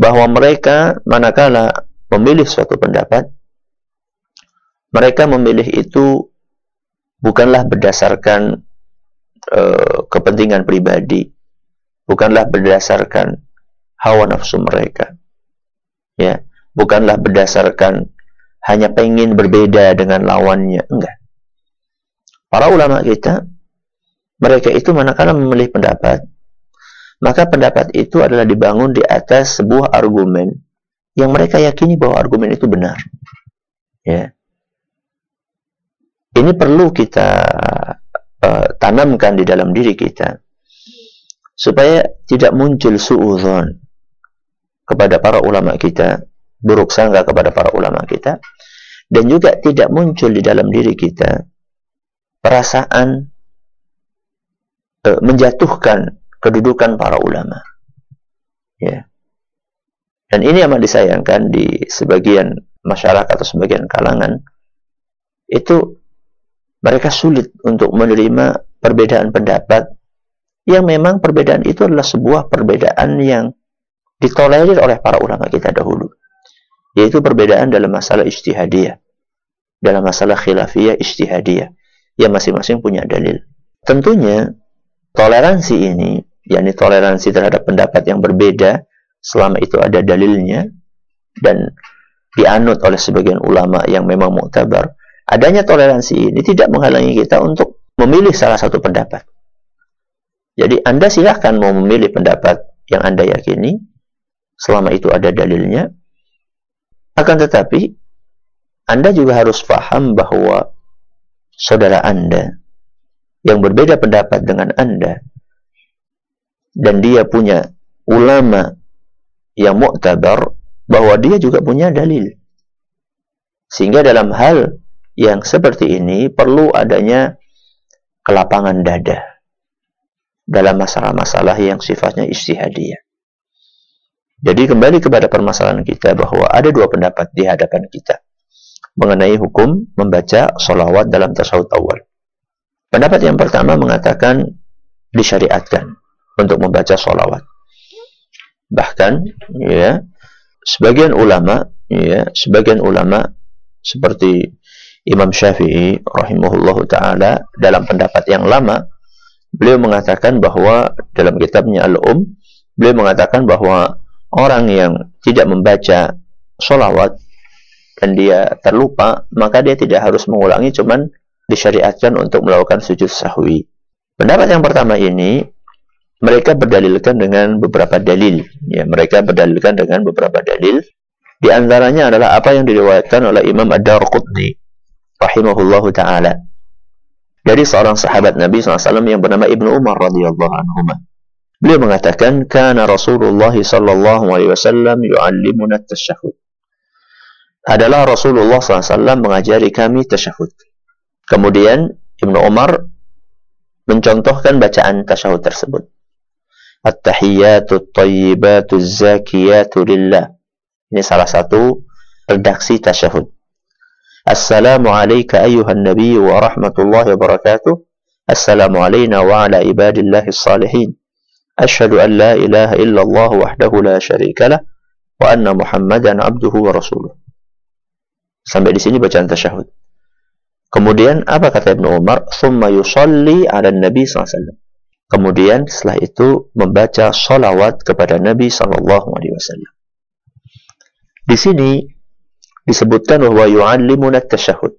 Bahwa 0.00 0.24
mereka 0.32 0.96
manakala 1.04 1.84
memilih 2.08 2.48
suatu 2.48 2.80
pendapat, 2.80 3.28
mereka 4.88 5.28
memilih 5.28 5.68
itu 5.68 6.32
bukanlah 7.20 7.68
berdasarkan 7.68 8.64
uh, 9.52 9.98
kepentingan 10.08 10.64
pribadi, 10.64 11.28
bukanlah 12.08 12.48
berdasarkan 12.48 13.36
hawa 14.00 14.24
nafsu 14.24 14.56
mereka. 14.64 15.12
Ya, 16.16 16.40
bukanlah 16.72 17.20
berdasarkan 17.20 18.08
hanya 18.68 18.92
pengen 18.92 19.38
berbeda 19.38 19.96
dengan 19.96 20.26
lawannya, 20.26 20.84
enggak. 20.88 21.16
Para 22.50 22.66
ulama 22.68 23.00
kita 23.00 23.46
mereka 24.40 24.72
itu 24.72 24.90
manakala 24.96 25.36
memilih 25.36 25.70
pendapat, 25.70 26.24
maka 27.20 27.44
pendapat 27.46 27.92
itu 27.92 28.24
adalah 28.24 28.48
dibangun 28.48 28.96
di 28.96 29.04
atas 29.04 29.60
sebuah 29.60 29.92
argumen 29.92 30.50
yang 31.12 31.30
mereka 31.30 31.60
yakini 31.60 32.00
bahwa 32.00 32.16
argumen 32.16 32.50
itu 32.56 32.64
benar. 32.64 32.96
Ya. 34.00 34.32
Ini 36.32 36.56
perlu 36.56 36.88
kita 36.94 37.28
uh, 38.40 38.66
tanamkan 38.80 39.36
di 39.36 39.44
dalam 39.44 39.76
diri 39.76 39.92
kita 39.92 40.40
supaya 41.52 42.00
tidak 42.24 42.56
muncul 42.56 42.96
suudzon 42.96 43.76
kepada 44.88 45.20
para 45.20 45.44
ulama 45.44 45.76
kita, 45.76 46.24
buruk 46.60 46.92
sangka 46.92 47.24
kepada 47.24 47.50
para 47.50 47.72
ulama 47.72 48.04
kita 48.04 48.38
dan 49.10 49.24
juga 49.26 49.58
tidak 49.58 49.90
muncul 49.90 50.30
di 50.30 50.44
dalam 50.44 50.68
diri 50.70 50.94
kita 50.94 51.42
perasaan 52.40 53.08
uh, 55.04 55.18
menjatuhkan 55.20 56.20
kedudukan 56.40 56.96
para 56.96 57.18
ulama. 57.20 57.60
Ya. 58.80 59.04
Dan 60.30 60.46
ini 60.46 60.62
amat 60.62 60.80
disayangkan 60.80 61.50
di 61.50 61.84
sebagian 61.90 62.54
masyarakat 62.86 63.34
atau 63.34 63.44
sebagian 63.44 63.90
kalangan 63.90 64.40
itu 65.50 66.00
mereka 66.80 67.10
sulit 67.12 67.52
untuk 67.66 67.92
menerima 67.92 68.62
perbedaan 68.80 69.34
pendapat 69.34 69.90
yang 70.64 70.86
memang 70.86 71.18
perbedaan 71.18 71.66
itu 71.66 71.84
adalah 71.84 72.06
sebuah 72.06 72.46
perbedaan 72.46 73.18
yang 73.20 73.50
ditolerir 74.22 74.78
oleh 74.80 75.02
para 75.02 75.18
ulama 75.18 75.50
kita 75.50 75.74
dahulu 75.74 76.08
yaitu 76.94 77.22
perbedaan 77.22 77.70
dalam 77.70 77.90
masalah 77.90 78.26
ijtihadiyah. 78.26 78.98
Dalam 79.80 80.02
masalah 80.04 80.36
khilafiyah 80.36 80.98
ijtihadiyah. 80.98 81.68
Yang 82.18 82.30
masing-masing 82.36 82.84
punya 82.84 83.06
dalil. 83.06 83.40
Tentunya 83.80 84.50
toleransi 85.16 85.76
ini 85.76 86.20
yakni 86.44 86.74
toleransi 86.74 87.30
terhadap 87.30 87.64
pendapat 87.64 88.02
yang 88.04 88.18
berbeda 88.18 88.84
selama 89.20 89.60
itu 89.60 89.76
ada 89.78 90.00
dalilnya 90.00 90.66
dan 91.38 91.72
dianut 92.34 92.80
oleh 92.82 92.98
sebagian 92.98 93.38
ulama 93.42 93.84
yang 93.86 94.08
memang 94.08 94.32
muktabar 94.32 94.96
adanya 95.30 95.62
toleransi 95.62 96.34
ini 96.34 96.40
tidak 96.42 96.72
menghalangi 96.74 97.14
kita 97.14 97.38
untuk 97.38 97.86
memilih 97.94 98.34
salah 98.34 98.58
satu 98.58 98.82
pendapat. 98.82 99.22
Jadi 100.58 100.82
anda 100.82 101.06
silahkan 101.06 101.54
mau 101.54 101.70
memilih 101.70 102.10
pendapat 102.10 102.58
yang 102.90 103.06
anda 103.06 103.22
yakini 103.22 103.78
selama 104.58 104.90
itu 104.90 105.08
ada 105.08 105.30
dalilnya 105.30 105.88
akan 107.18 107.36
tetapi 107.46 107.94
anda 108.90 109.14
juga 109.14 109.38
harus 109.38 109.62
paham 109.62 110.18
bahwa 110.18 110.74
saudara 111.54 112.02
anda 112.02 112.58
yang 113.46 113.62
berbeda 113.62 113.96
pendapat 113.96 114.42
dengan 114.42 114.74
anda 114.74 115.22
dan 116.74 117.02
dia 117.02 117.26
punya 117.26 117.70
ulama 118.06 118.74
yang 119.58 119.78
muktabar 119.78 120.54
bahwa 120.90 121.14
dia 121.22 121.38
juga 121.38 121.62
punya 121.62 121.94
dalil. 121.94 122.34
Sehingga 123.70 124.02
dalam 124.02 124.34
hal 124.34 124.82
yang 125.14 125.46
seperti 125.46 126.00
ini 126.00 126.26
perlu 126.26 126.74
adanya 126.74 127.38
kelapangan 128.26 128.82
dada 128.82 129.38
dalam 130.42 130.82
masalah-masalah 130.82 131.54
yang 131.62 131.78
sifatnya 131.78 132.26
istihadiyah. 132.26 132.98
Jadi 134.40 134.72
kembali 134.72 135.04
kepada 135.04 135.28
permasalahan 135.28 135.84
kita 135.84 136.16
bahwa 136.16 136.48
ada 136.48 136.72
dua 136.72 136.88
pendapat 136.88 137.28
di 137.36 137.44
hadapan 137.44 137.84
kita 137.92 138.24
mengenai 138.96 139.36
hukum 139.36 139.92
membaca 139.96 140.56
solawat 140.56 141.12
dalam 141.12 141.36
tasawuf 141.36 141.68
awal. 141.76 142.00
Pendapat 142.90 143.20
yang 143.22 143.36
pertama 143.36 143.76
mengatakan 143.76 144.42
disyariatkan 145.12 145.94
untuk 146.40 146.58
membaca 146.58 146.96
sholawat. 146.96 147.44
Bahkan, 148.70 149.12
ya, 149.68 150.00
sebagian 150.64 151.14
ulama, 151.14 151.70
ya, 151.86 152.26
sebagian 152.32 152.80
ulama 152.80 153.30
seperti 153.84 154.56
Imam 155.04 155.30
Syafi'i 155.30 156.00
rahimahullahu 156.00 156.88
taala 156.88 157.44
dalam 157.56 157.84
pendapat 157.88 158.24
yang 158.28 158.44
lama 158.44 158.88
beliau 159.50 159.80
mengatakan 159.80 160.38
bahwa 160.38 160.94
dalam 161.16 161.40
kitabnya 161.40 161.88
Al-Um 161.88 162.36
beliau 162.76 162.94
mengatakan 163.02 163.48
bahwa 163.48 163.99
orang 164.34 164.70
yang 164.70 164.92
tidak 165.22 165.46
membaca 165.50 166.14
sholawat 166.60 167.18
dan 168.00 168.16
dia 168.16 168.56
terlupa 168.64 169.28
maka 169.34 169.60
dia 169.60 169.76
tidak 169.76 170.00
harus 170.06 170.24
mengulangi 170.30 170.72
cuman 170.72 171.10
disyariatkan 171.50 172.14
untuk 172.14 172.46
melakukan 172.46 172.78
sujud 172.78 173.10
sahwi. 173.10 173.66
Pendapat 174.14 174.54
yang 174.54 174.62
pertama 174.62 174.94
ini 174.94 175.42
mereka 176.20 176.54
berdalilkan 176.54 177.16
dengan 177.16 177.58
beberapa 177.58 177.96
dalil. 177.98 178.44
Ya, 178.68 178.86
mereka 178.86 179.24
berdalilkan 179.24 179.74
dengan 179.74 180.06
beberapa 180.06 180.44
dalil. 180.44 180.84
Di 181.40 181.48
antaranya 181.48 182.12
adalah 182.12 182.36
apa 182.36 182.52
yang 182.52 182.68
diriwayatkan 182.68 183.24
oleh 183.24 183.48
Imam 183.48 183.64
Ad-Darqutni 183.72 184.60
rahimahullahu 185.16 185.88
taala 185.96 186.36
dari 187.40 187.64
seorang 187.64 187.96
sahabat 187.96 188.36
Nabi 188.36 188.60
SAW 188.60 189.00
yang 189.08 189.24
bernama 189.24 189.48
Ibnu 189.48 189.68
Umar 189.72 189.96
radhiyallahu 189.96 190.52
anhu. 190.52 190.80
Beliau 191.60 191.76
mengatakan, 191.76 192.48
"Kana 192.48 192.88
Rasulullah 192.88 193.52
sallallahu 193.52 194.32
alaihi 194.32 194.48
wasallam 194.48 195.04
yu'allimuna 195.04 195.84
tasyahud." 195.84 196.32
Adalah 197.68 198.08
Rasulullah 198.08 198.64
SAW 198.64 199.20
mengajari 199.20 199.68
kami 199.68 200.08
tasyahud. 200.08 200.48
Kemudian 201.28 201.92
Ibnu 202.16 202.38
Umar 202.40 202.88
mencontohkan 203.84 204.56
bacaan 204.56 205.04
tasyahud 205.04 205.44
tersebut. 205.44 205.84
At-tahiyyatu 206.80 207.72
at-tayyibatu 207.76 208.80
az-zakiyatu 208.80 209.84
lillah. 209.84 210.32
Ini 210.88 211.04
salah 211.04 211.28
satu 211.28 211.84
redaksi 212.24 212.80
tasyahud. 212.80 213.28
Assalamu 214.24 214.92
alayka 214.92 215.44
ayyuhan 215.44 215.84
nabiy 215.84 216.16
wa 216.16 216.40
rahmatullahi 216.40 217.12
wa 217.12 217.18
barakatuh. 217.20 217.76
Assalamu 218.24 218.80
alayna 218.80 219.20
wa 219.20 219.44
ala 219.44 219.60
ibadillahi 219.60 220.32
salihin. 220.32 220.99
Ashhadu 221.58 221.98
an 221.98 222.10
la 222.18 222.32
ilaha 222.38 222.74
illallah 222.78 223.30
wahdahu 223.34 223.82
la 223.82 223.96
syarika 223.98 224.50
lah 224.50 224.60
wa 225.20 225.26
anna 225.30 225.56
Muhammadan 225.56 226.22
abduhu 226.22 226.66
wa 226.66 226.72
rasuluh. 226.74 227.16
Sampai 228.44 228.72
di 228.74 228.80
sini 228.80 228.96
bacaan 228.96 229.28
tasyahud. 229.28 229.68
Kemudian 230.70 231.26
apa 231.26 231.50
kata 231.50 231.74
Ibnu 231.74 231.98
Umar? 231.98 232.30
Thumma 232.30 232.70
yusalli 232.70 233.44
ala 233.50 233.74
Nabi 233.74 234.06
sallallahu 234.06 234.58
Kemudian 235.10 235.66
setelah 235.66 235.98
itu 235.98 236.54
membaca 236.54 237.10
salawat 237.10 237.82
kepada 237.82 238.22
Nabi 238.22 238.46
Shallallahu 238.46 239.10
Alaihi 239.10 239.34
Wasallam. 239.34 239.72
Di 241.26 241.34
sini 241.34 241.82
disebutkan 242.62 243.26
bahwa 243.26 243.50
yu'allimuna 243.50 244.22
tasyahud, 244.22 244.70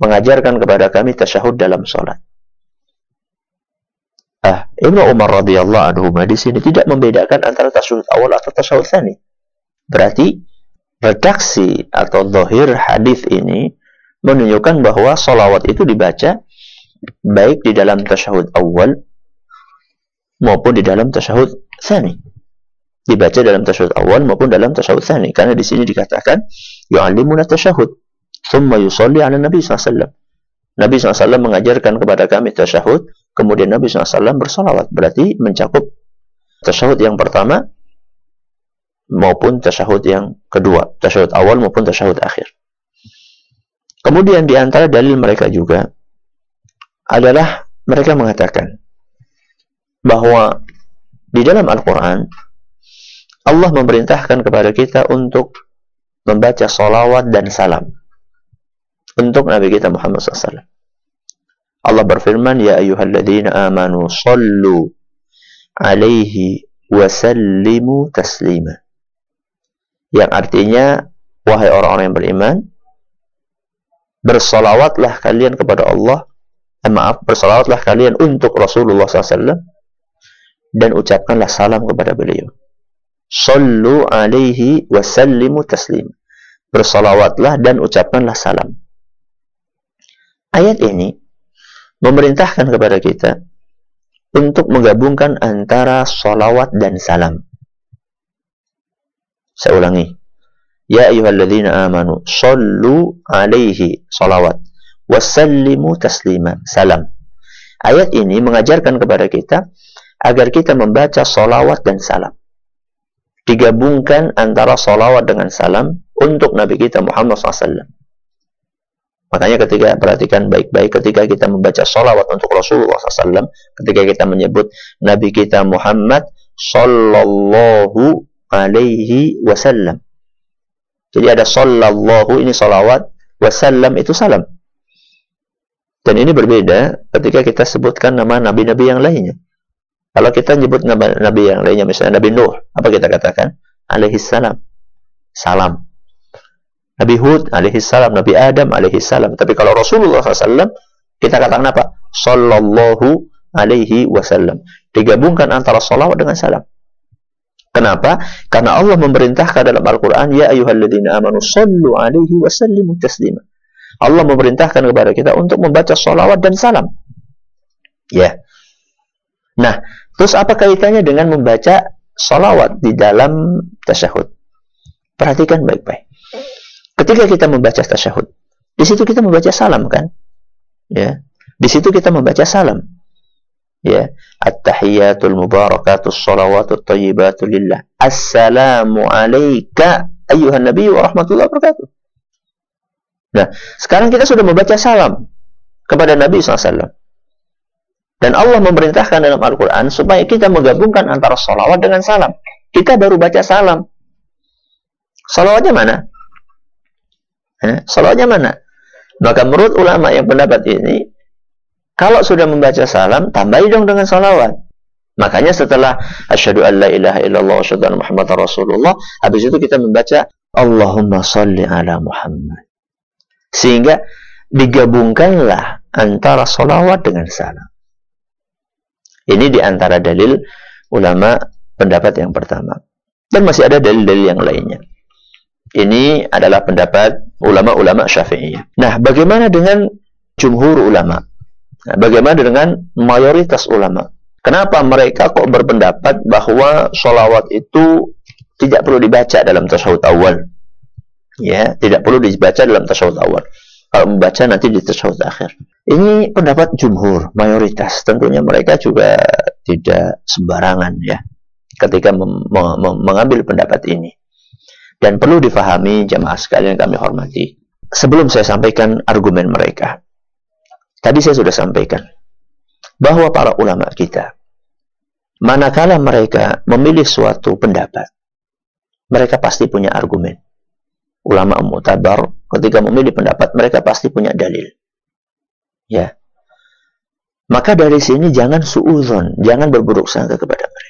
mengajarkan 0.00 0.56
kepada 0.56 0.88
kami 0.88 1.12
tasyahud 1.12 1.60
dalam 1.60 1.84
salat. 1.84 2.24
Ah, 4.38 4.70
Ibnu 4.78 5.02
Umar 5.02 5.42
radhiyallahu 5.42 5.84
anhu 5.94 6.06
di 6.22 6.36
sini 6.38 6.62
tidak 6.62 6.86
membedakan 6.86 7.42
antara 7.42 7.74
tasyahud 7.74 8.06
awal 8.14 8.30
atau 8.30 8.54
tasyahud 8.54 8.86
tsani. 8.86 9.18
Berarti 9.90 10.38
redaksi 11.02 11.90
atau 11.90 12.22
zahir 12.30 12.70
hadis 12.78 13.26
ini 13.26 13.74
menunjukkan 14.22 14.78
bahwa 14.82 15.18
salawat 15.18 15.66
itu 15.66 15.82
dibaca 15.82 16.38
baik 17.26 17.66
di 17.66 17.72
dalam 17.74 18.02
tasyahud 18.06 18.54
awal 18.54 18.94
maupun 20.38 20.72
di 20.74 20.86
dalam 20.86 21.10
tasyahud 21.10 21.74
tsani. 21.82 22.14
Dibaca 23.02 23.40
dalam 23.42 23.66
tasyahud 23.66 23.90
awal 23.98 24.22
maupun 24.22 24.46
dalam 24.46 24.70
tasyahud 24.70 25.02
tsani 25.02 25.34
karena 25.34 25.58
di 25.58 25.66
sini 25.66 25.82
dikatakan 25.82 26.46
yu'allimuna 26.94 27.42
tasyahud 27.42 27.90
thumma 28.46 28.78
yusalli 28.78 29.18
'ala 29.18 29.34
Nabi 29.34 29.58
SAW. 29.58 30.14
Nabi 30.78 30.94
SAW 30.94 31.42
mengajarkan 31.42 31.98
kepada 31.98 32.30
kami 32.30 32.54
tasyahud, 32.54 33.10
kemudian 33.38 33.70
Nabi 33.70 33.86
SAW 33.86 34.34
bersalawat. 34.34 34.90
Berarti 34.90 35.38
mencakup 35.38 35.94
tasyahud 36.66 36.98
yang 36.98 37.14
pertama 37.14 37.62
maupun 39.06 39.62
tasyahud 39.62 40.02
yang 40.02 40.34
kedua, 40.50 40.98
tasyahud 40.98 41.30
awal 41.30 41.62
maupun 41.62 41.86
tasyahud 41.86 42.18
akhir. 42.18 42.50
Kemudian 44.02 44.50
di 44.50 44.58
antara 44.58 44.90
dalil 44.90 45.14
mereka 45.14 45.46
juga 45.46 45.86
adalah 47.06 47.62
mereka 47.86 48.18
mengatakan 48.18 48.82
bahwa 50.02 50.66
di 51.30 51.42
dalam 51.46 51.66
Al-Quran 51.70 52.26
Allah 53.48 53.70
memerintahkan 53.72 54.44
kepada 54.44 54.76
kita 54.76 55.08
untuk 55.08 55.56
membaca 56.28 56.68
salawat 56.68 57.32
dan 57.32 57.48
salam 57.48 57.88
untuk 59.16 59.48
Nabi 59.48 59.72
kita 59.72 59.88
Muhammad 59.88 60.20
SAW. 60.20 60.77
Allah 61.82 62.04
berfirman, 62.04 62.58
Ya 62.58 62.78
ayuhalladzina 62.78 63.70
amanu 63.70 64.10
sallu 64.10 64.90
alaihi 65.78 66.66
wasallimu 66.90 68.10
taslima. 68.10 68.82
Yang 70.10 70.30
artinya, 70.32 70.84
wahai 71.44 71.68
orang-orang 71.68 72.04
yang 72.10 72.16
beriman, 72.16 72.56
bersolawatlah 74.24 75.20
kalian 75.20 75.54
kepada 75.54 75.86
Allah, 75.86 76.26
eh, 76.82 76.90
maaf, 76.90 77.22
bersolawatlah 77.22 77.78
kalian 77.78 78.16
untuk 78.18 78.56
Rasulullah 78.56 79.06
SAW, 79.06 79.62
dan 80.72 80.90
ucapkanlah 80.96 81.48
salam 81.48 81.84
kepada 81.84 82.16
beliau. 82.16 82.48
Sallu 83.28 84.08
alaihi 84.08 84.88
wasallimu 84.88 85.64
taslima. 85.68 86.16
Bersolawatlah 86.72 87.60
dan 87.60 87.80
ucapkanlah 87.80 88.36
salam. 88.36 88.76
Ayat 90.52 90.80
ini 90.80 91.17
memerintahkan 91.98 92.66
kepada 92.70 92.96
kita 93.02 93.30
untuk 94.34 94.70
menggabungkan 94.70 95.40
antara 95.40 96.04
solawat 96.04 96.70
dan 96.76 97.00
salam. 97.00 97.42
Saya 99.56 99.80
ulangi. 99.80 100.06
Ya 100.88 101.12
ayuhalladzina 101.12 101.84
amanu 101.84 102.24
sallu 102.24 103.20
alaihi 103.28 104.08
salawat 104.08 104.62
wasallimu 105.10 105.96
taslima 105.98 106.60
salam. 106.64 107.12
Ayat 107.82 108.14
ini 108.14 108.40
mengajarkan 108.40 109.00
kepada 109.00 109.26
kita 109.26 109.68
agar 110.22 110.46
kita 110.50 110.74
membaca 110.74 111.22
solawat 111.24 111.82
dan 111.82 111.98
salam. 111.98 112.34
Digabungkan 113.48 114.36
antara 114.36 114.76
solawat 114.76 115.24
dengan 115.24 115.48
salam 115.48 116.04
untuk 116.20 116.52
Nabi 116.52 116.76
kita 116.76 117.00
Muhammad 117.00 117.40
SAW. 117.40 117.97
Makanya 119.28 119.60
ketika 119.68 119.92
perhatikan 120.00 120.48
baik-baik 120.48 120.88
ketika 120.88 121.28
kita 121.28 121.52
membaca 121.52 121.84
salawat 121.84 122.24
untuk 122.32 122.48
Rasulullah 122.48 122.96
SAW, 122.96 123.52
ketika 123.84 124.02
kita 124.08 124.24
menyebut 124.24 124.72
Nabi 125.04 125.28
kita 125.28 125.68
Muhammad 125.68 126.24
Sallallahu 126.56 128.24
Alaihi 128.48 129.36
Wasallam. 129.44 130.00
Jadi 131.12 131.26
ada 131.28 131.44
Sallallahu 131.44 132.40
ini 132.40 132.56
salawat, 132.56 133.04
Wasallam 133.38 133.94
itu 134.00 134.10
salam. 134.16 134.44
Dan 136.02 136.14
ini 136.18 136.32
berbeda 136.32 137.06
ketika 137.12 137.44
kita 137.44 137.62
sebutkan 137.68 138.16
nama 138.16 138.40
nabi-nabi 138.40 138.84
yang 138.88 139.00
lainnya. 139.04 139.36
Kalau 140.10 140.32
kita 140.32 140.56
menyebut 140.56 140.82
nama 140.82 141.14
nabi 141.20 141.52
yang 141.52 141.62
lainnya, 141.62 141.84
misalnya 141.84 142.18
Nabi 142.18 142.32
Nuh, 142.32 142.50
apa 142.50 142.88
kita 142.90 143.06
katakan? 143.06 143.54
Alaihi 143.86 144.18
salam. 144.18 144.56
Salam. 145.30 145.87
Nabi 146.98 147.14
Hud 147.14 147.54
alaihi 147.54 147.78
salam, 147.78 148.10
Nabi 148.10 148.34
Adam 148.34 148.74
alaihi 148.74 148.98
salam. 148.98 149.38
Tapi 149.38 149.54
kalau 149.54 149.70
Rasulullah 149.74 150.18
SAW, 150.18 150.66
kita 151.18 151.38
katakan 151.38 151.66
apa? 151.70 151.94
Sallallahu 152.10 153.28
alaihi 153.54 154.06
wasallam. 154.10 154.62
Digabungkan 154.90 155.50
antara 155.54 155.78
salawat 155.78 156.18
dengan 156.18 156.34
salam. 156.34 156.62
Kenapa? 157.70 158.18
Karena 158.50 158.80
Allah 158.80 158.98
memerintahkan 158.98 159.62
dalam 159.62 159.84
Al-Quran, 159.84 160.34
Ya 160.34 160.50
ayuhalladzina 160.50 161.20
amanu 161.20 161.38
sallu 161.38 161.94
alaihi 161.94 162.34
wasallimu 162.38 162.98
taslima. 162.98 163.44
Allah 163.98 164.22
memerintahkan 164.26 164.82
kepada 164.82 165.10
kita 165.14 165.34
untuk 165.34 165.62
membaca 165.62 165.94
salawat 165.94 166.38
dan 166.42 166.54
salam. 166.54 166.86
Ya. 168.10 168.40
Nah, 169.58 169.82
terus 170.14 170.38
apa 170.38 170.54
kaitannya 170.54 171.02
dengan 171.02 171.34
membaca 171.34 171.98
salawat 172.14 172.78
di 172.78 172.94
dalam 172.94 173.62
tasyahud? 173.82 174.30
Perhatikan 175.18 175.66
baik-baik. 175.66 176.06
Ketika 176.98 177.30
kita 177.30 177.46
membaca 177.46 177.78
tasyahud, 177.78 178.26
di 178.74 178.84
situ 178.84 179.06
kita 179.06 179.22
membaca 179.22 179.54
salam 179.54 179.86
kan? 179.86 180.10
Ya. 180.90 181.22
Di 181.54 181.70
situ 181.70 181.94
kita 181.94 182.10
membaca 182.10 182.42
salam. 182.42 182.82
Ya. 183.86 184.10
At-tahiyatul 184.42 185.38
mubarakatus 185.38 186.18
salawatut 186.18 186.82
thayyibatu 186.82 187.46
lillah. 187.46 187.86
Assalamu 188.02 189.06
alayka 189.06 190.10
ayyuhan 190.26 190.66
nabi 190.66 190.90
wa 190.90 191.06
rahmatullahi 191.06 191.46
wabarakatuh. 191.46 191.86
Nah, 193.28 193.46
sekarang 193.78 194.10
kita 194.10 194.26
sudah 194.26 194.42
membaca 194.42 194.74
salam 194.74 195.28
kepada 195.84 196.16
Nabi 196.16 196.40
SAW. 196.40 196.96
Dan 198.18 198.32
Allah 198.34 198.58
memerintahkan 198.58 199.22
dalam 199.22 199.38
Al-Quran 199.38 199.94
supaya 199.94 200.26
kita 200.26 200.50
menggabungkan 200.50 201.06
antara 201.06 201.38
salawat 201.38 201.78
dengan 201.78 202.02
salam. 202.02 202.34
Kita 202.74 202.98
baru 202.98 203.14
baca 203.14 203.38
salam. 203.46 203.86
Salawatnya 205.28 205.70
mana? 205.70 205.96
Eh, 207.58 207.82
salawatnya 207.86 208.26
mana? 208.30 208.52
Maka 209.18 209.42
menurut 209.42 209.74
ulama 209.74 210.14
yang 210.14 210.30
pendapat 210.30 210.62
ini, 210.70 211.02
kalau 211.98 212.22
sudah 212.22 212.46
membaca 212.46 212.86
salam, 212.86 213.34
tambahi 213.34 213.66
dong 213.66 213.82
dengan 213.82 214.06
salawat. 214.06 214.54
Makanya 215.18 215.50
setelah 215.50 215.98
asyhadu 216.30 216.62
an 216.62 216.78
la 216.78 216.88
ilaha 216.94 217.18
illallah 217.26 217.58
wa 217.58 217.98
muhammadar 217.98 218.38
rasulullah, 218.38 218.94
habis 219.18 219.50
itu 219.50 219.58
kita 219.58 219.74
membaca 219.74 220.30
Allahumma 220.54 221.26
salli 221.26 221.66
ala 221.66 221.98
Muhammad. 221.98 222.70
Sehingga 223.50 223.98
digabungkanlah 224.46 225.90
antara 225.90 226.46
salawat 226.46 227.02
dengan 227.02 227.26
salam. 227.26 227.68
Ini 229.28 229.46
di 229.50 229.60
antara 229.60 229.98
dalil 229.98 230.38
ulama 230.94 231.36
pendapat 231.74 232.22
yang 232.22 232.30
pertama. 232.30 232.78
Dan 233.28 233.44
masih 233.44 233.68
ada 233.68 233.76
dalil-dalil 233.76 234.24
yang 234.24 234.40
lainnya. 234.40 234.80
Ini 235.68 236.32
adalah 236.32 236.64
pendapat 236.64 237.27
ulama-ulama 237.42 238.06
Syafi'iyah. 238.06 238.74
Nah, 238.78 238.98
bagaimana 238.98 239.50
dengan 239.50 239.86
jumhur 240.34 240.82
ulama? 240.82 241.22
Nah, 241.86 241.96
bagaimana 241.96 242.38
dengan 242.38 242.68
mayoritas 242.98 243.70
ulama? 243.70 244.10
Kenapa 244.42 244.80
mereka 244.86 245.30
kok 245.30 245.50
berpendapat 245.50 246.24
bahwa 246.24 246.90
sholawat 246.94 247.50
itu 247.52 248.14
tidak 248.58 248.86
perlu 248.86 248.98
dibaca 249.02 249.44
dalam 249.44 249.66
tasawuf 249.66 250.02
awal? 250.06 250.46
Ya, 251.38 251.78
tidak 251.78 252.02
perlu 252.02 252.18
dibaca 252.18 252.62
dalam 252.66 252.86
tasawuf 252.86 253.18
awal. 253.22 253.46
Kalau 253.88 254.04
membaca 254.04 254.42
nanti 254.44 254.68
di 254.68 254.82
tasawuf 254.82 255.16
akhir. 255.22 255.54
Ini 255.88 256.34
pendapat 256.34 256.76
jumhur, 256.76 257.32
mayoritas. 257.32 258.04
Tentunya 258.04 258.44
mereka 258.44 258.76
juga 258.76 259.16
tidak 259.64 260.20
sembarangan 260.28 260.92
ya 261.00 261.18
ketika 261.78 262.10
mengambil 262.12 263.46
pendapat 263.46 263.86
ini. 263.86 264.10
Dan 264.98 265.22
perlu 265.22 265.38
difahami 265.38 266.10
jemaah 266.10 266.34
sekalian 266.34 266.74
kami 266.74 266.98
hormati. 266.98 267.54
Sebelum 267.88 268.26
saya 268.28 268.44
sampaikan 268.44 268.98
argumen 269.06 269.48
mereka. 269.48 270.02
Tadi 270.98 271.22
saya 271.22 271.38
sudah 271.38 271.54
sampaikan. 271.54 272.02
Bahwa 272.98 273.30
para 273.30 273.54
ulama 273.56 273.86
kita. 273.94 274.34
Manakala 275.38 276.02
mereka 276.02 276.66
memilih 276.66 277.06
suatu 277.06 277.54
pendapat. 277.54 278.10
Mereka 279.08 279.38
pasti 279.38 279.70
punya 279.70 279.94
argumen. 279.94 280.34
Ulama 281.22 281.62
mutabar 281.62 282.26
ketika 282.50 282.82
memilih 282.82 283.14
pendapat 283.14 283.54
mereka 283.54 283.86
pasti 283.86 284.10
punya 284.10 284.34
dalil. 284.34 284.66
Ya. 285.86 286.18
Maka 287.48 287.78
dari 287.78 287.96
sini 288.02 288.28
jangan 288.28 288.60
suuzon, 288.60 289.40
jangan 289.40 289.72
berburuk 289.72 290.10
sangka 290.10 290.36
kepada 290.36 290.68
mereka. 290.68 290.87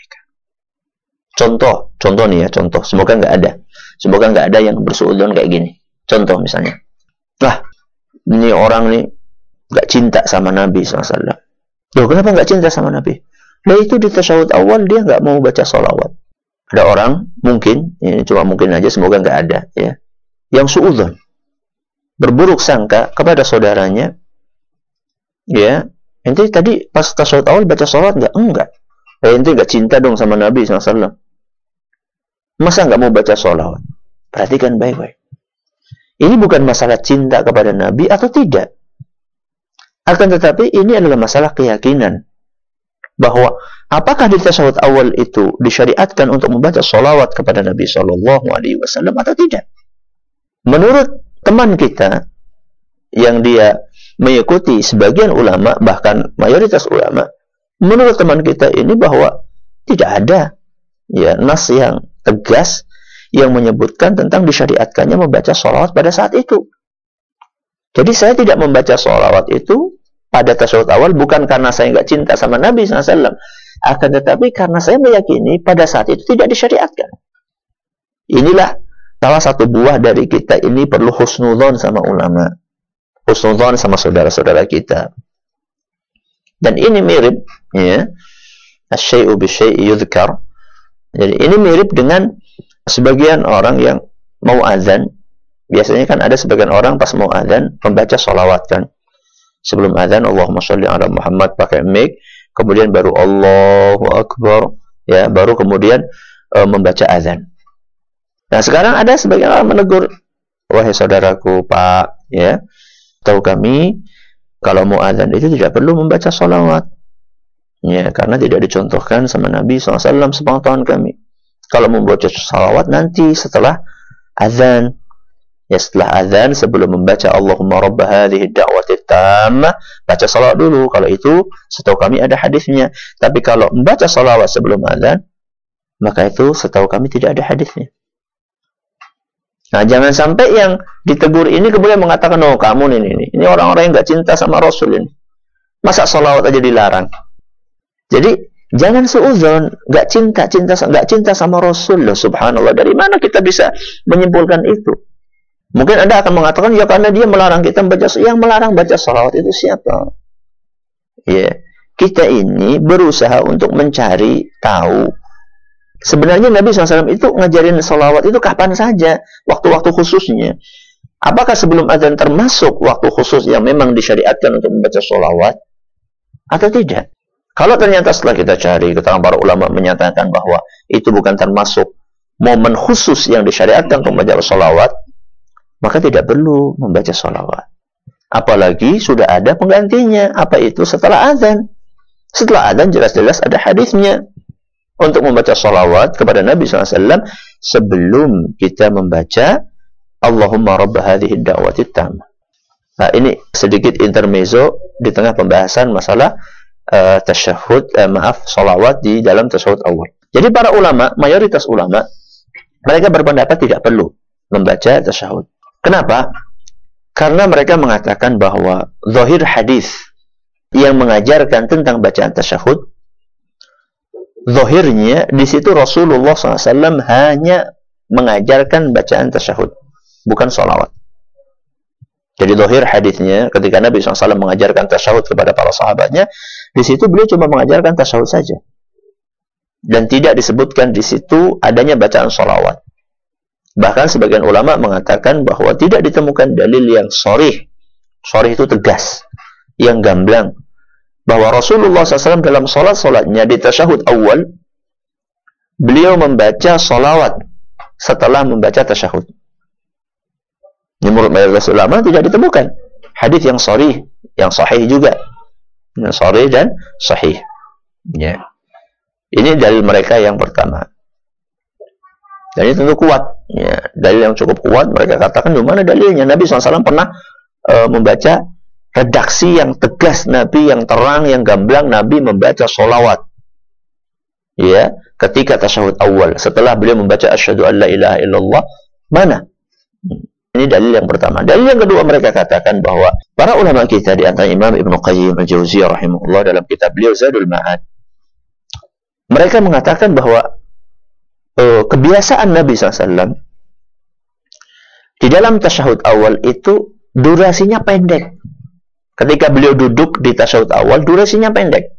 Contoh, 1.39 1.95
contoh 2.03 2.27
nih 2.27 2.47
ya, 2.47 2.49
contoh. 2.51 2.83
Semoga 2.83 3.15
nggak 3.15 3.33
ada. 3.39 3.51
Semoga 3.95 4.35
nggak 4.35 4.47
ada 4.51 4.59
yang 4.59 4.83
bersuudon 4.83 5.31
kayak 5.39 5.49
gini. 5.49 5.71
Contoh 6.03 6.43
misalnya. 6.43 6.83
Lah, 7.39 7.63
ini 8.27 8.51
orang 8.51 8.91
nih 8.91 9.05
nggak 9.71 9.87
cinta 9.87 10.21
sama 10.27 10.51
Nabi 10.51 10.83
SAW. 10.83 11.07
Loh, 11.95 12.07
kenapa 12.11 12.35
nggak 12.35 12.49
cinta 12.51 12.67
sama 12.75 12.91
Nabi? 12.91 13.15
Lah 13.71 13.79
itu 13.79 14.03
di 14.03 14.11
tasawuf 14.11 14.51
awal 14.51 14.91
dia 14.91 15.07
nggak 15.07 15.23
mau 15.23 15.39
baca 15.39 15.63
sholawat. 15.63 16.11
Ada 16.75 16.83
orang 16.85 17.39
mungkin, 17.41 17.97
ini 18.03 18.27
cuma 18.27 18.43
mungkin 18.43 18.75
aja, 18.75 18.91
semoga 18.91 19.23
nggak 19.23 19.37
ada 19.47 19.73
ya, 19.73 19.97
yang 20.53 20.69
suudon 20.69 21.17
berburuk 22.19 22.59
sangka 22.59 23.15
kepada 23.15 23.47
saudaranya, 23.47 24.19
ya, 25.47 25.87
ente 26.27 26.51
tadi 26.51 26.91
pas 26.91 27.07
tasawuf 27.07 27.47
awal 27.47 27.65
baca 27.65 27.87
sholat 27.87 28.19
nggak? 28.19 28.35
Enggak. 28.35 28.69
Eh, 29.23 29.39
ente 29.39 29.55
nggak 29.55 29.71
cinta 29.71 30.03
dong 30.03 30.19
sama 30.19 30.35
Nabi 30.35 30.67
SAW. 30.67 31.15
Masa 32.59 32.91
nggak 32.91 32.99
mau 32.99 33.11
baca 33.15 33.35
sholawat? 33.39 33.83
Perhatikan 34.35 34.77
baik-baik. 34.77 35.19
Ini 36.19 36.35
bukan 36.35 36.67
masalah 36.67 36.99
cinta 36.99 37.47
kepada 37.47 37.71
Nabi 37.71 38.11
atau 38.11 38.27
tidak. 38.27 38.75
Akan 40.03 40.35
tetapi 40.35 40.75
ini 40.75 40.99
adalah 40.99 41.15
masalah 41.15 41.55
keyakinan. 41.55 42.27
Bahwa 43.15 43.55
apakah 43.87 44.27
di 44.27 44.39
tasawuf 44.43 44.79
awal 44.83 45.15
itu 45.15 45.55
disyariatkan 45.63 46.27
untuk 46.31 46.51
membaca 46.51 46.83
sholawat 46.83 47.35
kepada 47.35 47.63
Nabi 47.63 47.87
Shallallahu 47.87 48.47
Alaihi 48.51 48.79
Wasallam 48.83 49.15
atau 49.15 49.35
tidak? 49.39 49.71
Menurut 50.67 51.23
teman 51.47 51.79
kita 51.79 52.27
yang 53.15 53.43
dia 53.43 53.79
mengikuti 54.19 54.83
sebagian 54.83 55.31
ulama 55.31 55.79
bahkan 55.79 56.35
mayoritas 56.35 56.91
ulama, 56.91 57.31
menurut 57.79 58.19
teman 58.19 58.43
kita 58.43 58.75
ini 58.75 58.99
bahwa 58.99 59.47
tidak 59.87 60.11
ada 60.25 60.41
ya 61.11 61.39
nas 61.39 61.71
yang 61.71 62.08
tegas 62.25 62.89
yang 63.35 63.53
menyebutkan 63.53 64.17
tentang 64.17 64.49
disyariatkannya 64.49 65.17
membaca 65.21 65.53
sholawat 65.53 65.93
pada 65.93 66.09
saat 66.09 66.33
itu. 66.37 66.69
Jadi 67.93 68.13
saya 68.13 68.33
tidak 68.37 68.57
membaca 68.61 68.95
sholawat 68.97 69.53
itu 69.53 69.99
pada 70.29 70.53
tasawuf 70.53 70.89
awal 70.93 71.17
bukan 71.17 71.49
karena 71.49 71.73
saya 71.73 71.93
nggak 71.97 72.09
cinta 72.09 72.33
sama 72.37 72.61
Nabi 72.61 72.85
SAW. 72.85 73.33
Akan 73.79 74.11
tetapi 74.11 74.51
karena 74.51 74.83
saya 74.83 74.99
meyakini 75.01 75.63
pada 75.63 75.87
saat 75.89 76.11
itu 76.13 76.23
tidak 76.35 76.51
disyariatkan. 76.53 77.09
Inilah 78.29 78.77
salah 79.17 79.41
satu 79.41 79.71
buah 79.71 79.97
dari 80.03 80.29
kita 80.29 80.61
ini 80.61 80.85
perlu 80.85 81.15
husnudon 81.15 81.81
sama 81.81 82.05
ulama. 82.05 82.45
Husnudon 83.25 83.81
sama 83.81 83.97
saudara-saudara 83.97 84.67
kita. 84.69 85.15
Dan 86.59 86.75
ini 86.75 86.99
mirip, 86.99 87.47
ya, 87.71 88.11
asyai'u 88.91 89.39
bisyai'i 89.39 89.95
yudhkar. 89.95 90.43
Jadi 91.15 91.35
ini 91.41 91.57
mirip 91.57 91.89
dengan 91.97 92.29
sebagian 92.85 93.49
orang 93.49 93.81
yang 93.81 93.99
mau 94.45 94.61
azan. 94.65 95.09
Biasanya 95.69 96.09
kan 96.09 96.19
ada 96.25 96.37
sebagian 96.37 96.73
orang 96.73 96.97
pas 96.97 97.13
mau 97.17 97.29
azan 97.29 97.77
membaca 97.85 98.17
sholawat 98.17 98.63
kan. 98.69 98.83
Sebelum 99.61 99.97
azan 99.97 100.25
Allahumma 100.25 100.65
sholli 100.65 100.89
ala 100.89 101.09
Muhammad 101.09 101.57
pakai 101.57 101.85
mic. 101.85 102.21
Kemudian 102.57 102.93
baru 102.93 103.13
Allahu 103.13 104.07
Akbar. 104.13 104.77
Ya 105.09 105.29
baru 105.33 105.57
kemudian 105.57 106.05
e, 106.53 106.59
membaca 106.69 107.05
azan. 107.09 107.49
Nah 108.49 108.61
sekarang 108.61 108.97
ada 108.97 109.17
sebagian 109.17 109.53
orang 109.53 109.69
menegur 109.69 110.05
wahai 110.69 110.93
saudaraku 110.93 111.65
Pak 111.65 112.29
ya. 112.33 112.61
Tahu 113.25 113.41
kami 113.41 114.05
kalau 114.61 114.85
mau 114.85 115.01
azan 115.01 115.33
itu 115.33 115.49
tidak 115.53 115.77
perlu 115.77 115.97
membaca 115.97 116.29
sholawat 116.29 116.89
ya 117.85 118.11
karena 118.11 118.37
tidak 118.41 118.65
dicontohkan 118.67 119.31
sama 119.31 119.47
Nabi 119.53 119.79
SAW 119.79 120.35
sepengetahuan 120.35 120.83
kami 120.83 121.19
kalau 121.69 121.93
membaca 121.93 122.27
sholawat 122.27 122.91
nanti 122.91 123.37
setelah 123.37 123.83
azan 124.35 124.99
Ya 125.69 125.77
setelah 125.77 126.25
azan 126.25 126.57
sebelum 126.57 126.97
membaca 126.97 127.29
Allahumma 127.29 127.85
rabb 127.85 128.01
hadhihi 128.01 128.57
da'wati 128.57 129.05
tammah 129.05 129.77
baca 130.09 130.25
salawat 130.25 130.57
dulu. 130.57 130.89
Kalau 130.89 131.05
itu 131.13 131.45
setahu 131.69 132.01
kami 132.01 132.25
ada 132.25 132.41
hadisnya. 132.41 132.89
Tapi 133.21 133.45
kalau 133.45 133.69
membaca 133.69 134.09
salawat 134.09 134.49
sebelum 134.49 134.81
azan 134.89 135.29
maka 136.01 136.33
itu 136.33 136.57
setahu 136.57 136.89
kami 136.89 137.13
tidak 137.13 137.37
ada 137.37 137.53
hadisnya. 137.53 137.93
Nah, 139.69 139.85
jangan 139.85 140.17
sampai 140.17 140.57
yang 140.57 140.81
ditegur 141.05 141.45
ini 141.45 141.69
kemudian 141.69 142.01
mengatakan, 142.01 142.41
"Oh, 142.41 142.57
kamu 142.57 142.89
ini 142.97 143.09
ini, 143.13 143.27
ini 143.37 143.45
orang-orang 143.45 143.85
yang 143.85 143.93
enggak 143.93 144.09
cinta 144.09 144.33
sama 144.33 144.65
Rasul 144.65 144.97
ini. 144.97 145.09
Masa 145.85 146.09
salawat 146.09 146.49
aja 146.49 146.57
dilarang?" 146.57 147.13
Jadi, 148.09 148.33
jangan 148.73 149.05
seuzon, 149.05 149.69
enggak 149.89 150.07
cinta, 150.09 150.49
cinta 150.49 150.75
enggak 150.75 151.07
cinta 151.09 151.33
sama 151.37 151.61
Rasul 151.61 152.09
loh, 152.09 152.17
subhanallah. 152.17 152.73
Dari 152.73 152.97
mana 152.97 153.21
kita 153.21 153.45
bisa 153.45 153.69
menyimpulkan 154.09 154.65
itu? 154.65 154.93
Mungkin 155.77 156.01
Anda 156.09 156.25
akan 156.25 156.33
mengatakan, 156.33 156.73
ya 156.73 156.89
karena 156.89 157.13
dia 157.13 157.29
melarang 157.29 157.61
kita 157.61 157.85
membaca, 157.85 158.09
yang 158.17 158.41
melarang 158.41 158.73
baca 158.73 158.97
salawat 158.97 159.37
itu 159.37 159.53
siapa? 159.53 160.17
Ya, 161.29 161.61
kita 161.93 162.25
ini 162.25 162.81
berusaha 162.81 163.45
untuk 163.45 163.77
mencari 163.77 164.49
tahu. 164.65 165.13
Sebenarnya 165.99 166.49
Nabi 166.49 166.73
SAW 166.73 167.11
itu 167.13 167.29
ngajarin 167.29 167.85
salawat 167.85 168.25
itu 168.25 168.39
kapan 168.41 168.73
saja, 168.73 169.21
waktu-waktu 169.45 169.93
khususnya. 169.93 170.57
Apakah 171.19 171.59
sebelum 171.59 171.91
azan 171.91 172.15
termasuk 172.15 172.79
waktu 172.79 173.11
khusus 173.11 173.45
yang 173.51 173.67
memang 173.67 173.93
disyariatkan 173.93 174.63
untuk 174.63 174.71
membaca 174.71 175.03
salawat? 175.03 175.59
Atau 176.49 176.71
tidak? 176.71 177.11
Kalau 177.59 177.75
ternyata 177.75 178.15
setelah 178.15 178.39
kita 178.39 178.55
cari, 178.55 178.95
keterangan 178.95 179.19
para 179.19 179.35
ulama 179.35 179.67
menyatakan 179.67 180.31
bahwa 180.31 180.63
itu 180.87 181.11
bukan 181.11 181.35
termasuk 181.35 181.91
momen 182.39 182.79
khusus 182.79 183.27
yang 183.27 183.43
disyariatkan 183.43 183.99
untuk 184.07 184.15
membaca 184.15 184.39
salawat, 184.39 184.95
maka 185.83 185.99
tidak 185.99 186.31
perlu 186.31 186.79
membaca 186.79 187.11
sholawat. 187.11 187.67
Apalagi 188.31 189.03
sudah 189.03 189.27
ada 189.27 189.59
penggantinya. 189.59 190.31
Apa 190.39 190.63
itu 190.63 190.87
setelah 190.87 191.35
azan? 191.35 191.67
Setelah 192.31 192.71
azan 192.71 192.95
jelas-jelas 192.95 193.43
ada 193.43 193.59
hadisnya 193.59 194.23
untuk 194.95 195.27
membaca 195.27 195.51
sholawat 195.51 196.15
kepada 196.15 196.47
Nabi 196.47 196.63
SAW 196.63 197.27
sebelum 197.59 198.55
kita 198.55 198.95
membaca 198.95 199.67
Allahumma 200.23 200.79
rabb 200.79 200.95
hadhihi 200.99 201.43
da'wati 201.43 201.91
tam. 201.91 202.23
Nah, 202.99 203.11
ini 203.15 203.35
sedikit 203.55 203.95
intermezzo 204.03 204.95
di 204.99 205.15
tengah 205.15 205.35
pembahasan 205.35 205.95
masalah 205.95 206.35
uh, 206.89 207.19
tasyahud, 207.23 207.93
uh, 207.95 208.09
maaf, 208.09 208.49
sholawat 208.49 209.05
di 209.05 209.21
dalam 209.21 209.47
tasyahud 209.47 209.81
awal. 209.85 210.09
Jadi 210.29 210.49
para 210.53 210.73
ulama, 210.73 211.13
mayoritas 211.17 211.65
ulama, 211.69 212.05
mereka 212.85 213.09
berpendapat 213.09 213.57
tidak 213.61 213.81
perlu 213.85 214.13
membaca 214.49 215.01
tasyahud. 215.01 215.45
Kenapa? 215.81 216.33
Karena 217.13 217.51
mereka 217.51 217.75
mengatakan 217.75 218.39
bahwa 218.39 218.95
zahir 219.03 219.43
hadis 219.43 220.09
yang 220.73 221.01
mengajarkan 221.01 221.65
tentang 221.67 222.05
bacaan 222.05 222.33
tasyahud 222.37 222.93
zahirnya 224.49 225.29
di 225.29 225.45
situ 225.49 225.73
Rasulullah 225.73 226.37
SAW 226.37 227.05
hanya 227.09 227.73
mengajarkan 228.09 228.93
bacaan 228.93 229.33
tasyahud 229.33 229.73
bukan 230.29 230.49
solawat 230.49 230.93
jadi 232.39 232.53
zahir 232.55 232.83
hadisnya 232.87 233.51
ketika 233.51 233.83
Nabi 233.83 233.99
SAW 233.99 234.39
mengajarkan 234.39 234.87
tasyahud 234.87 235.27
kepada 235.27 235.53
para 235.53 235.75
sahabatnya 235.75 236.31
di 236.73 236.83
situ 236.87 237.11
beliau 237.11 237.27
cuma 237.27 237.51
mengajarkan 237.51 237.99
tasyahud 237.99 238.31
saja 238.31 238.63
dan 239.83 240.07
tidak 240.07 240.39
disebutkan 240.39 240.95
di 240.95 241.03
situ 241.03 241.59
adanya 241.63 241.99
bacaan 241.99 242.31
solawat 242.31 242.83
Bahkan 243.79 244.11
sebagian 244.11 244.43
ulama 244.43 244.75
mengatakan 244.75 245.47
bahwa 245.47 245.71
tidak 245.79 246.03
ditemukan 246.03 246.59
dalil 246.59 246.83
yang 246.83 247.07
sorih. 247.15 247.71
Sorih 248.27 248.59
itu 248.59 248.67
tegas. 248.67 249.23
Yang 249.79 250.03
gamblang. 250.03 250.59
Bahwa 251.23 251.55
Rasulullah 251.55 252.03
SAW 252.03 252.43
dalam 252.43 252.67
solat-solatnya 252.67 253.47
di 253.47 253.55
tasyahud 253.55 254.03
awal, 254.11 254.51
beliau 255.79 256.19
membaca 256.19 256.75
solawat 256.75 257.39
setelah 257.95 258.43
membaca 258.43 258.83
tasyahud. 258.83 259.31
Menurut 260.99 261.31
mayoritas 261.31 261.71
ulama 261.71 262.03
tidak 262.03 262.27
ditemukan. 262.27 262.75
Hadis 263.15 263.43
yang 263.47 263.59
sorih, 263.59 264.03
yang 264.35 264.51
sahih 264.51 264.87
juga. 264.91 265.15
Yang 265.95 266.15
sorih 266.19 266.47
dan 266.51 266.75
sahih. 266.99 267.39
Ya. 268.15 268.47
Ini 269.29 269.59
dalil 269.59 269.85
mereka 269.85 270.19
yang 270.19 270.41
pertama. 270.41 270.83
Dan 272.57 272.63
ini 272.71 272.75
tentu 272.75 272.95
kuat. 272.99 273.23
Ya, 273.47 273.93
dalil 273.95 274.27
yang 274.31 274.35
cukup 274.35 274.59
kuat. 274.59 274.91
Mereka 274.91 275.21
katakan 275.21 275.55
di 275.55 275.63
mana 275.63 275.87
dalilnya. 275.87 276.27
Nabi 276.27 276.49
SAW 276.49 276.83
pernah 276.83 277.13
e, 277.63 277.87
membaca 277.87 278.43
redaksi 278.91 279.61
yang 279.61 279.77
tegas 279.79 280.27
Nabi, 280.27 280.73
yang 280.73 280.89
terang, 280.89 281.29
yang 281.29 281.47
gamblang. 281.47 281.87
Nabi 281.87 282.25
membaca 282.25 282.67
solawat. 282.67 283.23
Ya, 284.59 284.97
ketika 285.21 285.61
tasyahud 285.61 286.01
awal. 286.03 286.35
Setelah 286.41 286.75
beliau 286.75 286.99
membaca 286.99 287.31
asyhadu 287.31 287.63
an 287.63 287.79
la 287.79 287.87
ilaha 287.87 288.17
illallah. 288.19 288.63
Mana? 289.13 289.47
Ini 290.59 290.67
dalil 290.67 290.91
yang 290.91 291.07
pertama. 291.07 291.47
Dalil 291.47 291.71
yang 291.71 291.79
kedua 291.79 292.03
mereka 292.03 292.35
katakan 292.35 292.83
bahwa 292.83 293.15
para 293.39 293.55
ulama 293.55 293.87
kita 293.87 294.19
di 294.19 294.27
antara 294.27 294.51
Imam 294.51 294.75
Ibn 294.75 294.91
Qayyim 294.99 295.39
al-Jauziyah 295.39 295.87
rahimahullah 295.87 296.51
dalam 296.51 296.67
kitab 296.67 296.99
beliau 296.99 297.15
Zadul 297.15 297.47
Ma'ad. 297.47 297.87
Mereka 299.31 299.63
mengatakan 299.63 300.19
bahwa 300.19 300.59
uh, 301.63 301.83
kebiasaan 301.87 302.51
Nabi 302.51 302.75
SAW 302.75 303.39
di 305.23 305.31
dalam 305.31 305.63
tasyahud 305.63 306.03
awal 306.03 306.43
itu 306.43 306.99
durasinya 307.15 307.87
pendek. 307.87 308.43
Ketika 309.15 309.55
beliau 309.55 309.79
duduk 309.79 310.19
di 310.19 310.35
tasyahud 310.35 310.75
awal, 310.75 311.07
durasinya 311.07 311.55
pendek. 311.55 311.95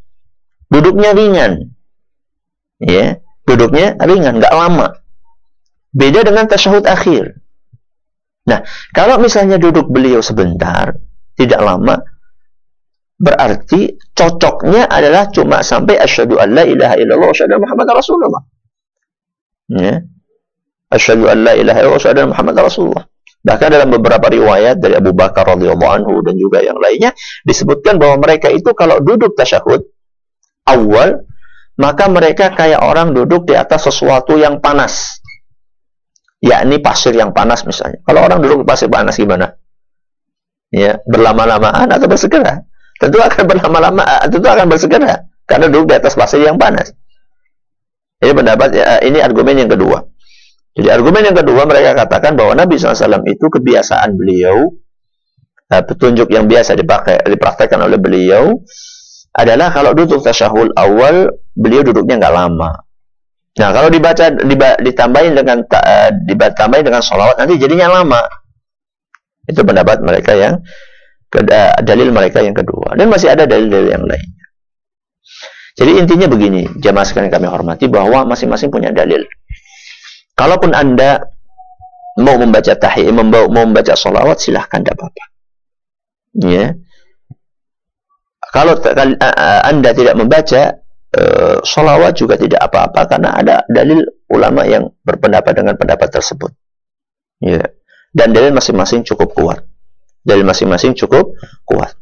Duduknya 0.68 1.16
ringan. 1.16 1.72
Ya, 2.76 3.24
duduknya 3.48 3.96
ringan, 3.96 4.36
nggak 4.36 4.52
lama. 4.52 5.00
Beda 5.96 6.28
dengan 6.28 6.44
tasyahud 6.44 6.84
akhir. 6.84 7.39
Nah, 8.48 8.64
kalau 8.96 9.20
misalnya 9.20 9.60
duduk 9.60 9.92
beliau 9.92 10.24
sebentar, 10.24 10.96
tidak 11.36 11.60
lama, 11.60 12.00
berarti 13.20 14.00
cocoknya 14.16 14.88
adalah 14.88 15.28
cuma 15.28 15.60
sampai 15.60 16.00
asyhadu 16.00 16.40
alla 16.40 16.64
ilaha 16.64 16.96
illallah 16.96 17.28
wa 17.28 17.34
asyhadu 17.36 17.60
Muhammad 17.60 17.88
Rasulullah. 17.92 18.42
Ya. 19.70 19.94
Asyhadu 20.90 21.28
an 21.28 21.38
la 21.44 21.52
ilaha 21.54 21.78
illallah 21.84 21.96
wa 21.96 22.00
asyhadu 22.00 22.20
Muhammad 22.32 22.56
Rasulullah. 22.64 23.04
Bahkan 23.40 23.68
dalam 23.72 23.88
beberapa 23.88 24.28
riwayat 24.28 24.84
dari 24.84 24.96
Abu 24.96 25.16
Bakar 25.16 25.48
radhiyallahu 25.48 25.92
anhu 26.00 26.20
dan 26.20 26.36
juga 26.36 26.60
yang 26.60 26.76
lainnya 26.76 27.16
disebutkan 27.44 27.96
bahwa 27.96 28.20
mereka 28.20 28.52
itu 28.52 28.68
kalau 28.76 29.00
duduk 29.00 29.32
tasyahud 29.32 29.80
awal 30.68 31.24
maka 31.80 32.04
mereka 32.12 32.52
kayak 32.52 32.84
orang 32.84 33.16
duduk 33.16 33.48
di 33.48 33.56
atas 33.56 33.88
sesuatu 33.88 34.36
yang 34.36 34.60
panas. 34.60 35.19
Yakni 36.40 36.80
pasir 36.80 37.12
yang 37.12 37.36
panas 37.36 37.68
misalnya. 37.68 38.00
Kalau 38.04 38.24
orang 38.24 38.40
duduk 38.40 38.64
di 38.64 38.66
pasir 38.66 38.88
panas 38.88 39.16
gimana? 39.20 39.52
Ya, 40.72 40.96
berlama-lamaan 41.04 41.92
atau 41.92 42.08
bersegera? 42.08 42.64
Tentu 42.96 43.20
akan 43.20 43.44
berlama-lama, 43.50 44.02
tentu 44.28 44.48
akan 44.48 44.66
bersegera 44.68 45.28
karena 45.44 45.66
duduk 45.68 45.92
di 45.92 45.94
atas 46.00 46.16
pasir 46.16 46.40
yang 46.40 46.56
panas. 46.56 46.96
Ini 48.20 48.32
pendapat 48.36 48.68
ya, 48.76 49.00
ini 49.04 49.20
argumen 49.20 49.56
yang 49.64 49.70
kedua. 49.72 50.04
Jadi 50.76 50.88
argumen 50.92 51.26
yang 51.26 51.36
kedua 51.36 51.66
mereka 51.66 51.92
katakan 51.98 52.38
bahwa 52.38 52.54
Nabi 52.54 52.78
SAW 52.78 53.26
itu 53.26 53.46
kebiasaan 53.50 54.14
beliau 54.14 54.70
uh, 55.72 55.82
petunjuk 55.82 56.30
yang 56.30 56.46
biasa 56.46 56.78
dipakai 56.78 57.26
dipraktekkan 57.26 57.80
oleh 57.80 57.98
beliau 57.98 58.60
adalah 59.34 59.74
kalau 59.74 59.94
duduk 59.94 60.22
tasyahud 60.22 60.74
awal 60.74 61.32
beliau 61.54 61.82
duduknya 61.82 62.22
nggak 62.22 62.34
lama. 62.34 62.70
Nah 63.60 63.76
kalau 63.76 63.92
dibaca 63.92 64.32
diba, 64.40 64.80
ditambahin 64.80 65.36
dengan 65.36 65.60
uh, 65.60 66.10
ditambahin 66.24 66.80
dengan 66.80 67.04
sholawat 67.04 67.36
nanti 67.36 67.60
jadinya 67.60 68.00
lama. 68.00 68.24
Itu 69.44 69.60
pendapat 69.68 70.00
mereka 70.00 70.32
yang 70.32 70.64
uh, 71.36 71.72
dalil 71.84 72.08
mereka 72.08 72.40
yang 72.40 72.56
kedua 72.56 72.96
dan 72.96 73.12
masih 73.12 73.28
ada 73.28 73.44
dalil-dalil 73.44 73.92
yang 73.92 74.04
lainnya. 74.08 74.40
Jadi 75.76 75.96
intinya 75.96 76.26
begini, 76.26 76.66
jamaah 76.80 77.06
sekalian 77.06 77.32
kami 77.32 77.46
hormati 77.46 77.86
bahwa 77.86 78.24
masing-masing 78.32 78.72
punya 78.72 78.90
dalil. 78.90 79.22
Kalaupun 80.34 80.72
Anda 80.72 81.20
mau 82.20 82.36
membaca 82.40 82.74
tahiyat, 82.74 83.12
mau 83.12 83.44
membaca 83.48 83.92
salawat, 83.96 84.40
silahkan 84.40 84.80
tidak 84.80 84.96
apa-apa. 84.98 85.24
Ya. 86.42 86.76
Kalau 88.50 88.76
Anda 89.64 89.90
tidak 89.94 90.16
membaca 90.18 90.79
uh, 91.16 91.58
salawat 91.62 92.14
juga 92.14 92.38
tidak 92.38 92.60
apa-apa 92.60 93.06
karena 93.10 93.30
ada 93.34 93.54
dalil 93.66 94.04
ulama 94.30 94.66
yang 94.66 94.90
berpendapat 95.02 95.52
dengan 95.56 95.74
pendapat 95.74 96.08
tersebut. 96.10 96.52
Ya. 97.42 97.64
Dan 98.10 98.34
dalil 98.34 98.50
masing-masing 98.50 99.06
cukup 99.06 99.30
kuat. 99.34 99.60
Dalil 100.26 100.42
masing-masing 100.42 100.98
cukup 100.98 101.38
kuat. 101.62 101.94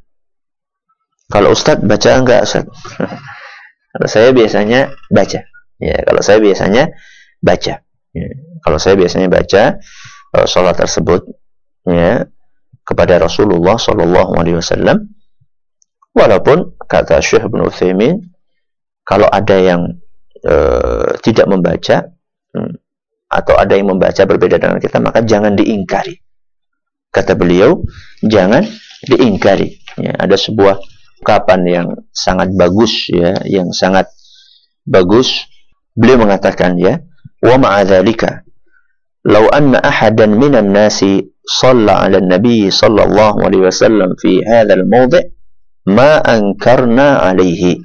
Kalau 1.29 1.53
Ustadz 1.53 1.85
baca 1.85 2.11
enggak 2.17 2.41
Ustadz? 2.49 2.73
Kalau 3.93 4.09
saya 4.09 4.31
biasanya 4.33 4.93
baca. 5.09 5.41
Ya, 5.79 5.97
kalau 6.03 6.23
saya 6.23 6.39
biasanya 6.43 6.93
baca. 7.39 7.75
Ya, 8.15 8.29
kalau 8.67 8.79
saya 8.83 8.95
biasanya 8.99 9.31
baca 9.31 9.79
uh, 10.35 10.47
sholat 10.47 10.75
tersebut 10.75 11.23
ya 11.87 12.27
kepada 12.83 13.23
Rasulullah 13.23 13.79
Shallallahu 13.79 14.39
Alaihi 14.39 14.59
Wasallam. 14.59 15.09
Walaupun 16.15 16.79
kata 16.83 17.23
Syekh 17.23 17.47
bin 17.47 17.63
Utsaimin 17.63 18.19
kalau 19.09 19.25
ada 19.33 19.57
yang 19.57 19.97
uh, 20.45 21.17
tidak 21.25 21.49
membaca 21.49 22.13
hmm, 22.53 22.77
atau 23.33 23.55
ada 23.57 23.73
yang 23.73 23.89
membaca 23.89 24.21
berbeda 24.29 24.61
dengan 24.61 24.77
kita 24.77 25.01
maka 25.01 25.25
jangan 25.25 25.57
diingkari. 25.57 26.21
Kata 27.09 27.33
beliau 27.33 27.81
jangan 28.21 28.69
diingkari. 29.09 29.81
Ya, 29.97 30.13
ada 30.21 30.37
sebuah 30.37 30.77
ungkapan 31.25 31.61
yang 31.65 31.87
sangat 32.13 32.53
bagus 32.53 33.09
ya, 33.09 33.41
yang 33.49 33.73
sangat 33.73 34.13
bagus. 34.85 35.49
Beliau 35.97 36.21
mengatakan 36.21 36.79
ya, 36.79 37.03
wa 37.43 37.57
ma'adzalika 37.59 38.47
law 39.27 39.51
anna 39.51 39.83
ahadan 39.83 40.39
minan 40.39 40.71
nasi 40.71 41.35
shalla 41.43 42.07
'ala 42.07 42.23
an-nabi 42.23 42.71
sallallahu 42.71 43.43
alaihi 43.43 43.67
wasallam 43.67 44.15
fi 44.17 44.41
hadzal 44.47 44.87
mawdi' 44.87 45.33
ma 45.91 46.23
ankarna 46.23 47.25
'alaihi. 47.25 47.83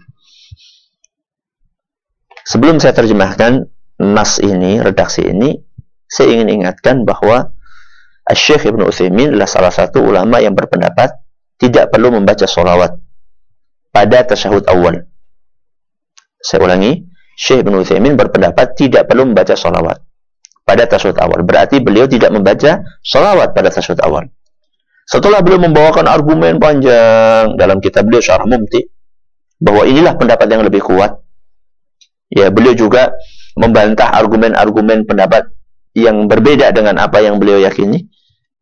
Sebelum 2.43 2.79
saya 2.79 2.91
terjemahkan 2.91 3.67
nas 4.03 4.39
ini, 4.43 4.83
redaksi 4.83 5.23
ini, 5.23 5.55
saya 6.07 6.35
ingin 6.35 6.61
ingatkan 6.61 7.07
bahwa 7.07 7.55
Syekh 8.31 8.71
Ibn 8.71 8.87
Uthaymin 8.87 9.35
adalah 9.35 9.49
salah 9.51 9.73
satu 9.73 10.03
ulama 10.03 10.39
yang 10.39 10.55
berpendapat 10.55 11.11
tidak 11.59 11.91
perlu 11.91 12.11
membaca 12.11 12.47
solawat 12.47 12.95
pada 13.91 14.19
tasyahud 14.23 14.63
awal. 14.67 15.07
Saya 16.43 16.59
ulangi, 16.63 17.03
Syekh 17.39 17.63
Ibn 17.63 17.79
Uthaymin 17.79 18.15
berpendapat 18.19 18.75
tidak 18.75 19.07
perlu 19.07 19.27
membaca 19.31 19.55
salawat 19.55 19.99
pada 20.63 20.83
tasyahud 20.87 21.19
awal. 21.19 21.43
Berarti 21.43 21.79
beliau 21.79 22.07
tidak 22.07 22.31
membaca 22.31 22.83
salawat 23.03 23.51
pada 23.51 23.71
tasyahud 23.71 23.99
awal. 24.03 24.27
Setelah 25.03 25.43
beliau 25.43 25.59
membawakan 25.59 26.07
argumen 26.07 26.63
panjang 26.63 27.59
dalam 27.59 27.83
kitab 27.83 28.07
beliau 28.07 28.23
Syarah 28.23 28.47
Mumti 28.47 28.87
bahwa 29.59 29.83
inilah 29.83 30.15
pendapat 30.15 30.47
yang 30.47 30.63
lebih 30.63 30.79
kuat. 30.79 31.19
Ya, 32.31 32.51
beliau 32.51 32.75
juga 32.77 33.15
membantah 33.57 34.13
argumen-argumen 34.13 35.05
pendapat 35.05 35.49
yang 35.93 36.25
berbeda 36.25 36.73
dengan 36.73 36.97
apa 36.97 37.21
yang 37.21 37.37
beliau 37.37 37.61
yakini. 37.61 38.09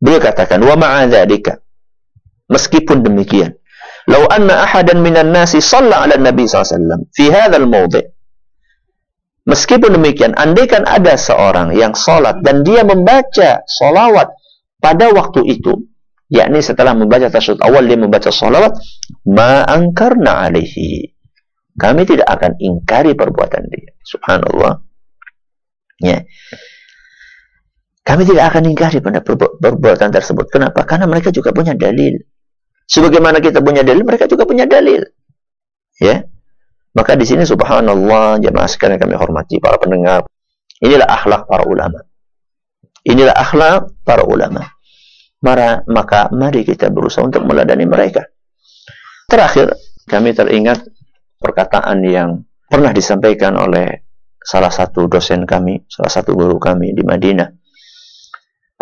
Beliau 0.02 0.20
katakan, 0.20 0.60
"Wa 0.60 0.76
ma'adzalika." 0.76 1.62
Meskipun 2.52 3.00
demikian, 3.00 3.56
"Lau 4.10 4.28
anna 4.28 4.66
ahadan 4.66 5.00
minan 5.00 5.32
nasi 5.32 5.62
shalla 5.62 6.04
'ala 6.04 6.20
Nabi 6.20 6.44
SAW 6.44 7.08
fi 7.14 7.32
hadzal 7.32 7.64
mawdi'." 7.64 8.12
Meskipun 9.42 9.98
demikian, 9.98 10.38
andaikan 10.38 10.86
ada 10.86 11.18
seorang 11.18 11.74
yang 11.74 11.98
sholat 11.98 12.46
dan 12.46 12.62
dia 12.62 12.86
membaca 12.86 13.66
sholawat 13.66 14.30
pada 14.78 15.10
waktu 15.10 15.42
itu, 15.58 15.82
yakni 16.30 16.62
setelah 16.62 16.94
membaca 16.94 17.26
tasyahud 17.26 17.58
awal 17.58 17.82
dia 17.82 17.98
membaca 17.98 18.30
sholawat, 18.30 18.78
ma'angkarna 19.26 20.46
alaihi. 20.46 21.11
Kami 21.72 22.02
tidak 22.04 22.28
akan 22.28 22.52
ingkari 22.60 23.16
perbuatan 23.16 23.62
dia. 23.72 23.92
Subhanallah. 24.04 24.82
Ya. 26.02 26.26
Kami 28.02 28.22
tidak 28.26 28.44
akan 28.52 28.62
ingkari 28.68 28.98
perbuatan 29.00 30.10
tersebut. 30.10 30.50
Kenapa? 30.52 30.84
Karena 30.84 31.06
mereka 31.06 31.30
juga 31.32 31.54
punya 31.54 31.72
dalil. 31.72 32.18
Sebagaimana 32.84 33.38
kita 33.40 33.62
punya 33.62 33.80
dalil, 33.86 34.04
mereka 34.04 34.28
juga 34.28 34.44
punya 34.44 34.68
dalil. 34.68 35.00
Ya. 35.96 36.26
Maka 36.92 37.16
di 37.16 37.24
sini 37.24 37.48
subhanallah 37.48 38.36
jemaah 38.42 38.68
sekalian 38.68 39.00
kami 39.00 39.16
hormati 39.16 39.56
para 39.56 39.80
pendengar. 39.80 40.28
Inilah 40.82 41.08
akhlak 41.08 41.48
para 41.48 41.64
ulama. 41.64 42.04
Inilah 43.06 43.32
akhlak 43.32 43.96
para 44.04 44.28
ulama. 44.28 44.66
Mara, 45.42 45.82
maka 45.88 46.28
mari 46.30 46.62
kita 46.62 46.92
berusaha 46.92 47.24
untuk 47.24 47.42
meladani 47.48 47.88
mereka. 47.88 48.28
Terakhir, 49.26 49.72
kami 50.06 50.36
teringat 50.36 50.84
perkataan 51.42 51.98
yang 52.06 52.46
pernah 52.70 52.94
disampaikan 52.94 53.58
oleh 53.58 54.06
salah 54.38 54.70
satu 54.70 55.10
dosen 55.10 55.44
kami, 55.44 55.84
salah 55.90 56.08
satu 56.08 56.32
guru 56.38 56.56
kami 56.62 56.94
di 56.94 57.02
Madinah. 57.02 57.50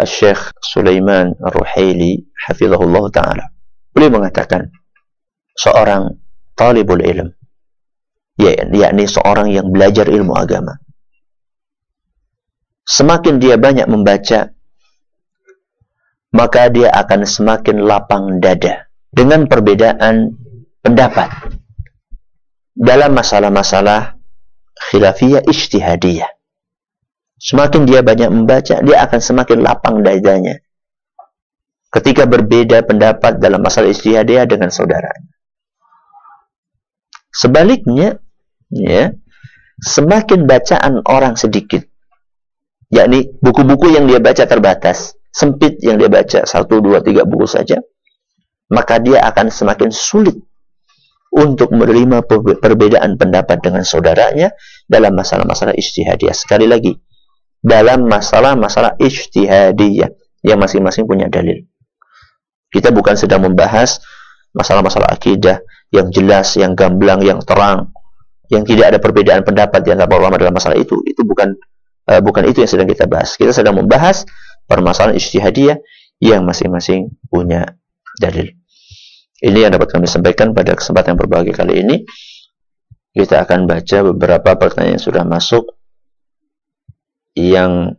Syekh 0.01 0.57
Sulaiman 0.65 1.37
Ar-Ruhaili 1.37 2.33
hafizahullah 2.33 3.05
taala. 3.13 3.53
Beliau 3.93 4.17
mengatakan 4.17 4.73
seorang 5.53 6.17
talibul 6.57 7.05
ilm 7.05 7.29
ya, 8.41 8.65
yakni 8.65 9.05
seorang 9.05 9.53
yang 9.53 9.69
belajar 9.69 10.09
ilmu 10.09 10.33
agama. 10.33 10.81
Semakin 12.89 13.37
dia 13.39 13.61
banyak 13.61 13.87
membaca, 13.87 14.51
maka 16.33 16.63
dia 16.73 16.89
akan 16.97 17.29
semakin 17.29 17.77
lapang 17.85 18.41
dada 18.41 18.89
dengan 19.13 19.45
perbedaan 19.47 20.33
pendapat 20.81 21.50
dalam 22.75 23.15
masalah-masalah 23.15 24.19
khilafiyah 24.91 25.45
ijtihadiyah. 25.45 26.31
Semakin 27.41 27.89
dia 27.89 28.05
banyak 28.05 28.29
membaca, 28.29 28.85
dia 28.85 28.97
akan 29.01 29.21
semakin 29.21 29.59
lapang 29.65 30.05
dadanya 30.05 30.61
ketika 31.91 32.25
berbeda 32.25 32.87
pendapat 32.87 33.43
dalam 33.43 33.61
masalah 33.61 33.91
istihadiyah 33.91 34.47
dengan 34.47 34.71
saudaranya. 34.71 35.35
Sebaliknya, 37.31 38.19
ya, 38.71 39.15
semakin 39.83 40.47
bacaan 40.47 41.03
orang 41.07 41.35
sedikit, 41.39 41.87
yakni 42.91 43.31
buku-buku 43.39 43.91
yang 43.95 44.07
dia 44.07 44.19
baca 44.23 44.47
terbatas, 44.47 45.15
sempit 45.31 45.79
yang 45.83 45.99
dia 45.99 46.11
baca 46.11 46.47
satu, 46.47 46.83
dua, 46.83 47.03
tiga 47.03 47.23
buku 47.27 47.47
saja, 47.47 47.79
maka 48.71 48.99
dia 48.99 49.23
akan 49.27 49.51
semakin 49.51 49.91
sulit 49.95 50.39
untuk 51.31 51.71
menerima 51.71 52.27
perbedaan 52.59 53.15
pendapat 53.15 53.63
dengan 53.63 53.87
saudaranya 53.87 54.51
dalam 54.91 55.15
masalah-masalah 55.15 55.79
istihadiyah. 55.79 56.35
Sekali 56.35 56.67
lagi, 56.67 56.91
dalam 57.63 58.11
masalah-masalah 58.11 58.99
istihadiyah 58.99 60.11
yang 60.43 60.59
masing-masing 60.59 61.07
punya 61.07 61.31
dalil. 61.31 61.63
Kita 62.71 62.91
bukan 62.91 63.15
sedang 63.15 63.47
membahas 63.47 64.03
masalah-masalah 64.55 65.11
akidah 65.11 65.63
yang 65.95 66.11
jelas, 66.11 66.55
yang 66.59 66.75
gamblang, 66.75 67.23
yang 67.23 67.39
terang, 67.43 67.95
yang 68.51 68.67
tidak 68.67 68.95
ada 68.95 68.99
perbedaan 68.99 69.43
pendapat 69.47 69.83
di 69.87 69.95
antara 69.95 70.11
ulama 70.19 70.39
dalam 70.39 70.55
masalah 70.55 70.79
itu. 70.79 70.99
Itu 71.07 71.23
bukan 71.23 71.55
uh, 72.11 72.21
bukan 72.23 72.47
itu 72.47 72.63
yang 72.63 72.71
sedang 72.71 72.91
kita 72.91 73.07
bahas. 73.07 73.39
Kita 73.39 73.55
sedang 73.55 73.79
membahas 73.79 74.27
permasalahan 74.67 75.19
ijtihadiyah 75.19 75.79
yang 76.23 76.43
masing-masing 76.47 77.15
punya 77.31 77.79
dalil. 78.19 78.60
Ini 79.41 79.69
yang 79.69 79.73
dapat 79.73 79.89
kami 79.89 80.05
sampaikan 80.05 80.53
pada 80.53 80.77
kesempatan 80.77 81.17
yang 81.17 81.57
kali 81.57 81.75
ini. 81.81 81.97
Kita 83.11 83.43
akan 83.43 83.67
baca 83.67 83.99
beberapa 84.15 84.51
pertanyaan 84.55 85.01
yang 85.01 85.03
sudah 85.03 85.25
masuk 85.27 85.65
yang 87.35 87.97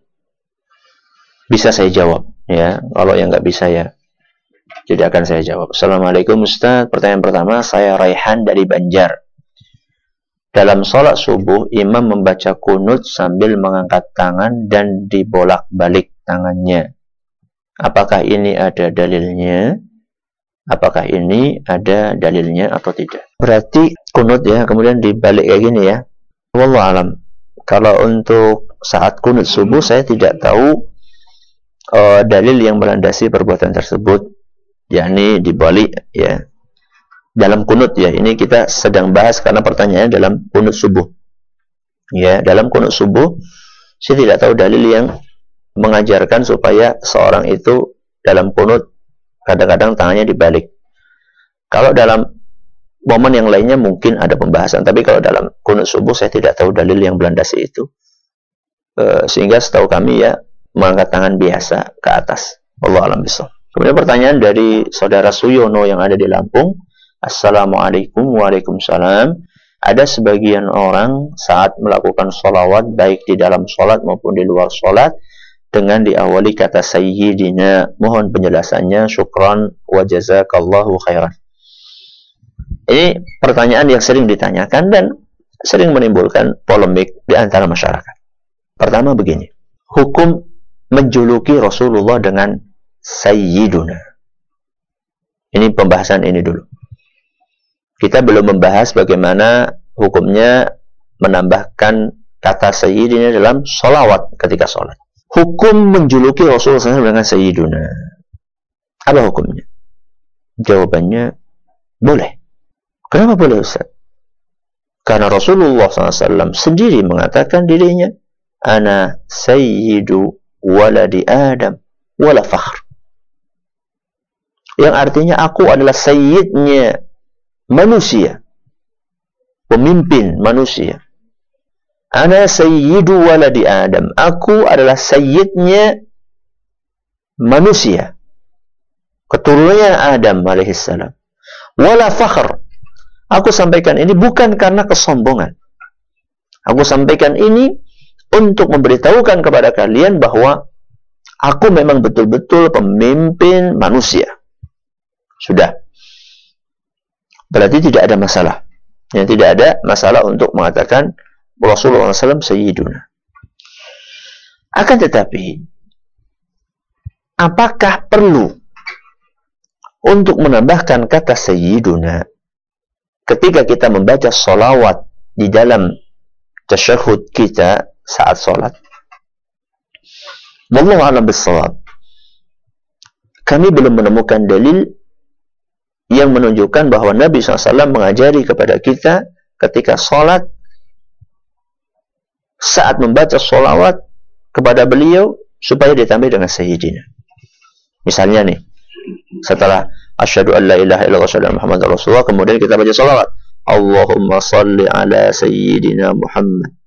bisa 1.52 1.74
saya 1.74 1.92
jawab 1.92 2.32
ya. 2.48 2.80
Kalau 2.80 3.14
yang 3.18 3.28
nggak 3.28 3.44
bisa 3.44 3.68
ya 3.68 3.92
jadi 4.88 5.08
akan 5.08 5.24
saya 5.28 5.42
jawab. 5.46 5.72
Assalamualaikum 5.76 6.42
Ustaz. 6.42 6.90
Pertanyaan 6.90 7.22
pertama, 7.22 7.62
saya 7.62 7.96
Raihan 8.00 8.44
dari 8.48 8.66
Banjar. 8.66 9.24
dalam 10.52 10.84
sholat 10.84 11.16
subuh 11.16 11.72
imam 11.72 12.12
membaca 12.12 12.60
kunut 12.60 13.08
sambil 13.08 13.56
mengangkat 13.56 14.12
tangan 14.12 14.68
dan 14.68 15.08
dibolak-balik 15.08 16.12
tangannya. 16.28 16.92
Apakah 17.80 18.20
ini 18.28 18.60
ada 18.60 18.92
dalilnya? 18.92 19.80
Apakah 20.70 21.10
ini 21.10 21.58
ada 21.66 22.14
dalilnya 22.14 22.70
atau 22.70 22.94
tidak? 22.94 23.26
Berarti 23.42 23.98
kunut 24.14 24.46
ya, 24.46 24.70
kemudian 24.70 25.02
dibalik 25.02 25.50
kayak 25.50 25.62
gini 25.62 25.82
ya. 25.90 26.06
Wallahu 26.54 26.86
alam. 26.86 27.08
Kalau 27.66 28.06
untuk 28.06 28.78
saat 28.82 29.22
kunut 29.22 29.50
subuh 29.50 29.82
saya 29.82 30.06
tidak 30.06 30.38
tahu 30.38 30.86
uh, 31.94 32.22
dalil 32.26 32.58
yang 32.62 32.78
melandasi 32.78 33.34
perbuatan 33.34 33.74
tersebut, 33.74 34.30
yakni 34.94 35.42
dibalik 35.42 35.98
ya. 36.14 36.46
Dalam 37.32 37.64
kunut 37.64 37.96
ya, 37.96 38.12
ini 38.12 38.36
kita 38.36 38.68
sedang 38.68 39.16
bahas 39.16 39.40
karena 39.40 39.64
pertanyaannya 39.64 40.12
dalam 40.12 40.34
kunut 40.52 40.76
subuh. 40.76 41.08
Ya, 42.12 42.44
dalam 42.44 42.68
kunut 42.68 42.92
subuh 42.92 43.40
saya 44.02 44.18
tidak 44.18 44.38
tahu 44.42 44.54
dalil 44.58 44.84
yang 44.84 45.06
mengajarkan 45.78 46.44
supaya 46.44 46.98
seorang 47.06 47.48
itu 47.48 47.96
dalam 48.26 48.52
kunut 48.52 48.92
kadang-kadang 49.46 49.98
tangannya 49.98 50.26
dibalik. 50.28 50.72
Kalau 51.72 51.96
dalam 51.96 52.28
momen 53.08 53.34
yang 53.34 53.48
lainnya 53.50 53.80
mungkin 53.80 54.20
ada 54.20 54.38
pembahasan, 54.38 54.86
tapi 54.86 55.02
kalau 55.02 55.24
dalam 55.24 55.50
kunut 55.64 55.88
subuh 55.88 56.14
saya 56.14 56.30
tidak 56.30 56.60
tahu 56.60 56.76
dalil 56.76 57.00
yang 57.00 57.16
melandasi 57.18 57.66
itu. 57.66 57.90
E, 58.94 59.26
sehingga 59.26 59.58
setahu 59.58 59.88
kami 59.88 60.22
ya 60.22 60.36
mengangkat 60.76 61.10
tangan 61.10 61.34
biasa 61.40 61.98
ke 61.98 62.10
atas. 62.12 62.60
Allah 62.84 63.08
alam 63.08 63.22
bisa. 63.24 63.48
Kemudian 63.72 63.96
pertanyaan 63.96 64.38
dari 64.44 64.84
saudara 64.92 65.32
Suyono 65.32 65.88
yang 65.88 66.04
ada 66.04 66.20
di 66.20 66.28
Lampung. 66.28 66.76
Assalamualaikum 67.24 68.36
Waalaikumsalam. 68.36 69.32
Ada 69.82 70.06
sebagian 70.06 70.70
orang 70.70 71.34
saat 71.40 71.74
melakukan 71.82 72.30
sholawat 72.30 72.94
baik 72.94 73.26
di 73.26 73.34
dalam 73.34 73.66
sholat 73.66 74.06
maupun 74.06 74.38
di 74.38 74.46
luar 74.46 74.70
sholat 74.70 75.16
dengan 75.72 76.04
diawali 76.04 76.52
kata 76.54 76.84
sayyidina. 76.84 77.98
Mohon 77.98 78.36
penjelasannya. 78.36 79.08
Syukran 79.08 79.72
wa 79.88 80.04
jazakallahu 80.04 81.00
khairan. 81.08 81.34
Ini 82.92 83.24
pertanyaan 83.40 83.88
yang 83.88 84.04
sering 84.04 84.28
ditanyakan 84.28 84.92
dan 84.92 85.06
sering 85.64 85.96
menimbulkan 85.96 86.60
polemik 86.68 87.24
di 87.24 87.40
antara 87.40 87.64
masyarakat. 87.66 88.16
Pertama 88.76 89.16
begini, 89.16 89.48
hukum 89.88 90.44
menjuluki 90.92 91.56
Rasulullah 91.56 92.20
dengan 92.20 92.60
sayyiduna. 93.00 93.96
Ini 95.56 95.72
pembahasan 95.72 96.28
ini 96.28 96.44
dulu. 96.44 96.68
Kita 98.02 98.26
belum 98.26 98.58
membahas 98.58 98.92
bagaimana 98.92 99.72
hukumnya 99.94 100.74
menambahkan 101.22 102.18
kata 102.42 102.74
sayyidina 102.74 103.30
dalam 103.38 103.62
solawat 103.62 104.34
ketika 104.42 104.66
sholat 104.66 104.98
hukum 105.32 105.96
menjuluki 105.96 106.44
Rasulullah 106.44 106.84
SAW 106.84 107.08
dengan 107.08 107.26
Sayyiduna. 107.26 107.84
Apa 109.08 109.20
hukumnya? 109.32 109.66
Jawabannya, 110.60 111.34
boleh. 111.98 112.32
Kenapa 113.08 113.34
boleh 113.40 113.64
Ustaz? 113.64 113.88
Karena 115.02 115.32
Rasulullah 115.32 115.90
SAW 115.90 116.54
sendiri 116.54 117.02
mengatakan 117.02 117.66
dirinya, 117.66 118.12
Ana 118.62 119.18
Sayyidu 119.26 120.38
waladi 120.62 121.26
Adam 121.26 121.82
wala 122.22 122.46
fakhr. 122.46 122.86
Yang 124.78 124.96
artinya 124.96 125.36
aku 125.42 125.66
adalah 125.68 125.98
sayyidnya 125.98 127.02
manusia. 127.68 128.46
Pemimpin 129.66 130.38
manusia. 130.38 131.02
Ana 132.12 132.44
sayyidu 132.44 133.24
waladi 133.24 133.64
Adam. 133.64 134.12
Aku 134.20 134.68
adalah 134.68 135.00
sayyidnya 135.00 136.04
manusia. 137.40 138.20
Keturunannya 139.32 140.20
Adam 140.20 140.44
alaihissalam. 140.44 141.16
Wala 141.80 142.12
fakhr. 142.12 142.60
Aku 143.32 143.48
sampaikan 143.56 143.96
ini 143.96 144.12
bukan 144.12 144.60
karena 144.60 144.84
kesombongan. 144.84 145.56
Aku 146.68 146.84
sampaikan 146.84 147.40
ini 147.40 147.72
untuk 148.36 148.76
memberitahukan 148.76 149.40
kepada 149.40 149.72
kalian 149.72 150.20
bahwa 150.20 150.68
aku 151.40 151.72
memang 151.72 152.04
betul-betul 152.04 152.76
pemimpin 152.76 153.80
manusia. 153.80 154.28
Sudah. 155.40 155.80
Berarti 157.48 157.88
tidak 157.88 158.04
ada 158.04 158.16
masalah. 158.20 158.56
Yang 159.16 159.36
tidak 159.36 159.48
ada 159.56 159.68
masalah 159.88 160.28
untuk 160.28 160.52
mengatakan 160.52 161.16
Rasulullah 161.62 162.10
SAW 162.10 162.42
Sayyiduna. 162.42 162.98
Akan 164.74 164.98
tetapi, 164.98 165.62
apakah 167.38 168.10
perlu 168.10 168.50
untuk 170.02 170.42
menambahkan 170.42 171.06
kata 171.06 171.38
Sayyiduna 171.38 172.26
ketika 173.30 173.62
kita 173.62 173.94
membaca 173.94 174.34
solawat 174.34 175.06
di 175.38 175.54
dalam 175.54 175.94
tasyahud 176.66 177.30
kita 177.30 177.94
saat 178.02 178.42
sholat? 178.42 178.74
Wallahu 180.72 181.04
a'lam 181.04 181.28
bissawab. 181.28 181.78
Kami 183.44 183.68
belum 183.70 184.00
menemukan 184.00 184.48
dalil 184.48 184.88
yang 186.08 186.32
menunjukkan 186.32 186.88
bahwa 186.88 187.12
Nabi 187.12 187.44
SAW 187.44 187.92
mengajari 187.92 188.48
kepada 188.48 188.80
kita 188.80 189.28
ketika 189.60 190.00
sholat 190.00 190.48
saat 192.62 193.02
membaca 193.02 193.42
sholawat 193.42 193.98
kepada 194.54 194.86
beliau 194.86 195.34
supaya 195.58 195.98
ditambah 195.98 196.30
dengan 196.30 196.46
sayyidina. 196.46 197.02
Misalnya 198.06 198.46
nih, 198.46 198.58
setelah 199.42 199.90
asyhadu 200.18 200.54
an 200.54 200.70
la 200.70 200.78
ilaha 200.78 201.04
illallah 201.10 201.26
wa 201.26 201.58
Muhammad 201.58 201.80
Rasulullah, 201.90 202.26
kemudian 202.26 202.62
kita 202.62 202.78
baca 202.78 202.94
sholawat. 202.94 203.28
Allahumma 203.62 204.42
salli 204.42 204.90
ala 204.90 205.30
sayyidina 205.30 206.18
Muhammad 206.18 206.82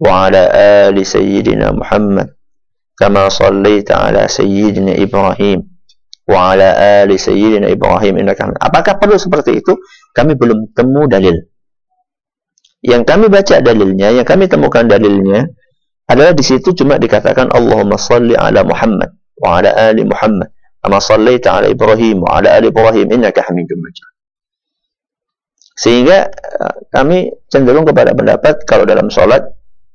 wa 0.00 0.26
ala 0.26 0.42
ali 0.88 1.04
sayyidina 1.06 1.76
Muhammad 1.76 2.34
kama 2.96 3.28
sallaita 3.28 4.00
ala 4.00 4.26
sayyidina 4.26 4.96
Ibrahim 4.96 5.62
wa 6.26 6.56
ala 6.56 6.74
ali 7.04 7.20
sayyidina 7.20 7.68
Ibrahim 7.70 8.16
innaka 8.18 8.50
Apakah 8.56 8.96
perlu 8.96 9.20
seperti 9.20 9.60
itu? 9.60 9.76
Kami 10.16 10.34
belum 10.34 10.72
temu 10.72 11.06
dalil 11.06 11.36
yang 12.80 13.04
kami 13.04 13.28
baca 13.28 13.60
dalilnya, 13.60 14.08
yang 14.16 14.24
kami 14.24 14.48
temukan 14.48 14.88
dalilnya 14.88 15.52
adalah 16.08 16.32
di 16.32 16.42
situ 16.42 16.72
cuma 16.72 16.96
dikatakan 16.96 17.52
Allahumma 17.52 18.00
salli 18.00 18.34
ala 18.34 18.64
Muhammad 18.66 19.14
wa 19.38 19.60
ala 19.60 19.70
ali 19.70 20.02
Muhammad 20.02 20.50
kama 20.80 20.98
sallaita 20.98 21.60
ala 21.60 21.66
Ibrahim 21.68 22.24
wa 22.24 22.40
ala 22.40 22.56
ali 22.56 22.72
Ibrahim 22.72 23.06
innaka 23.12 23.44
Hamidum 23.46 23.78
Majid. 23.78 24.08
Sehingga 25.76 26.28
eh, 26.28 26.74
kami 26.92 27.30
cenderung 27.52 27.84
kepada 27.84 28.16
pendapat 28.16 28.64
kalau 28.64 28.88
dalam 28.88 29.12
sholat 29.12 29.44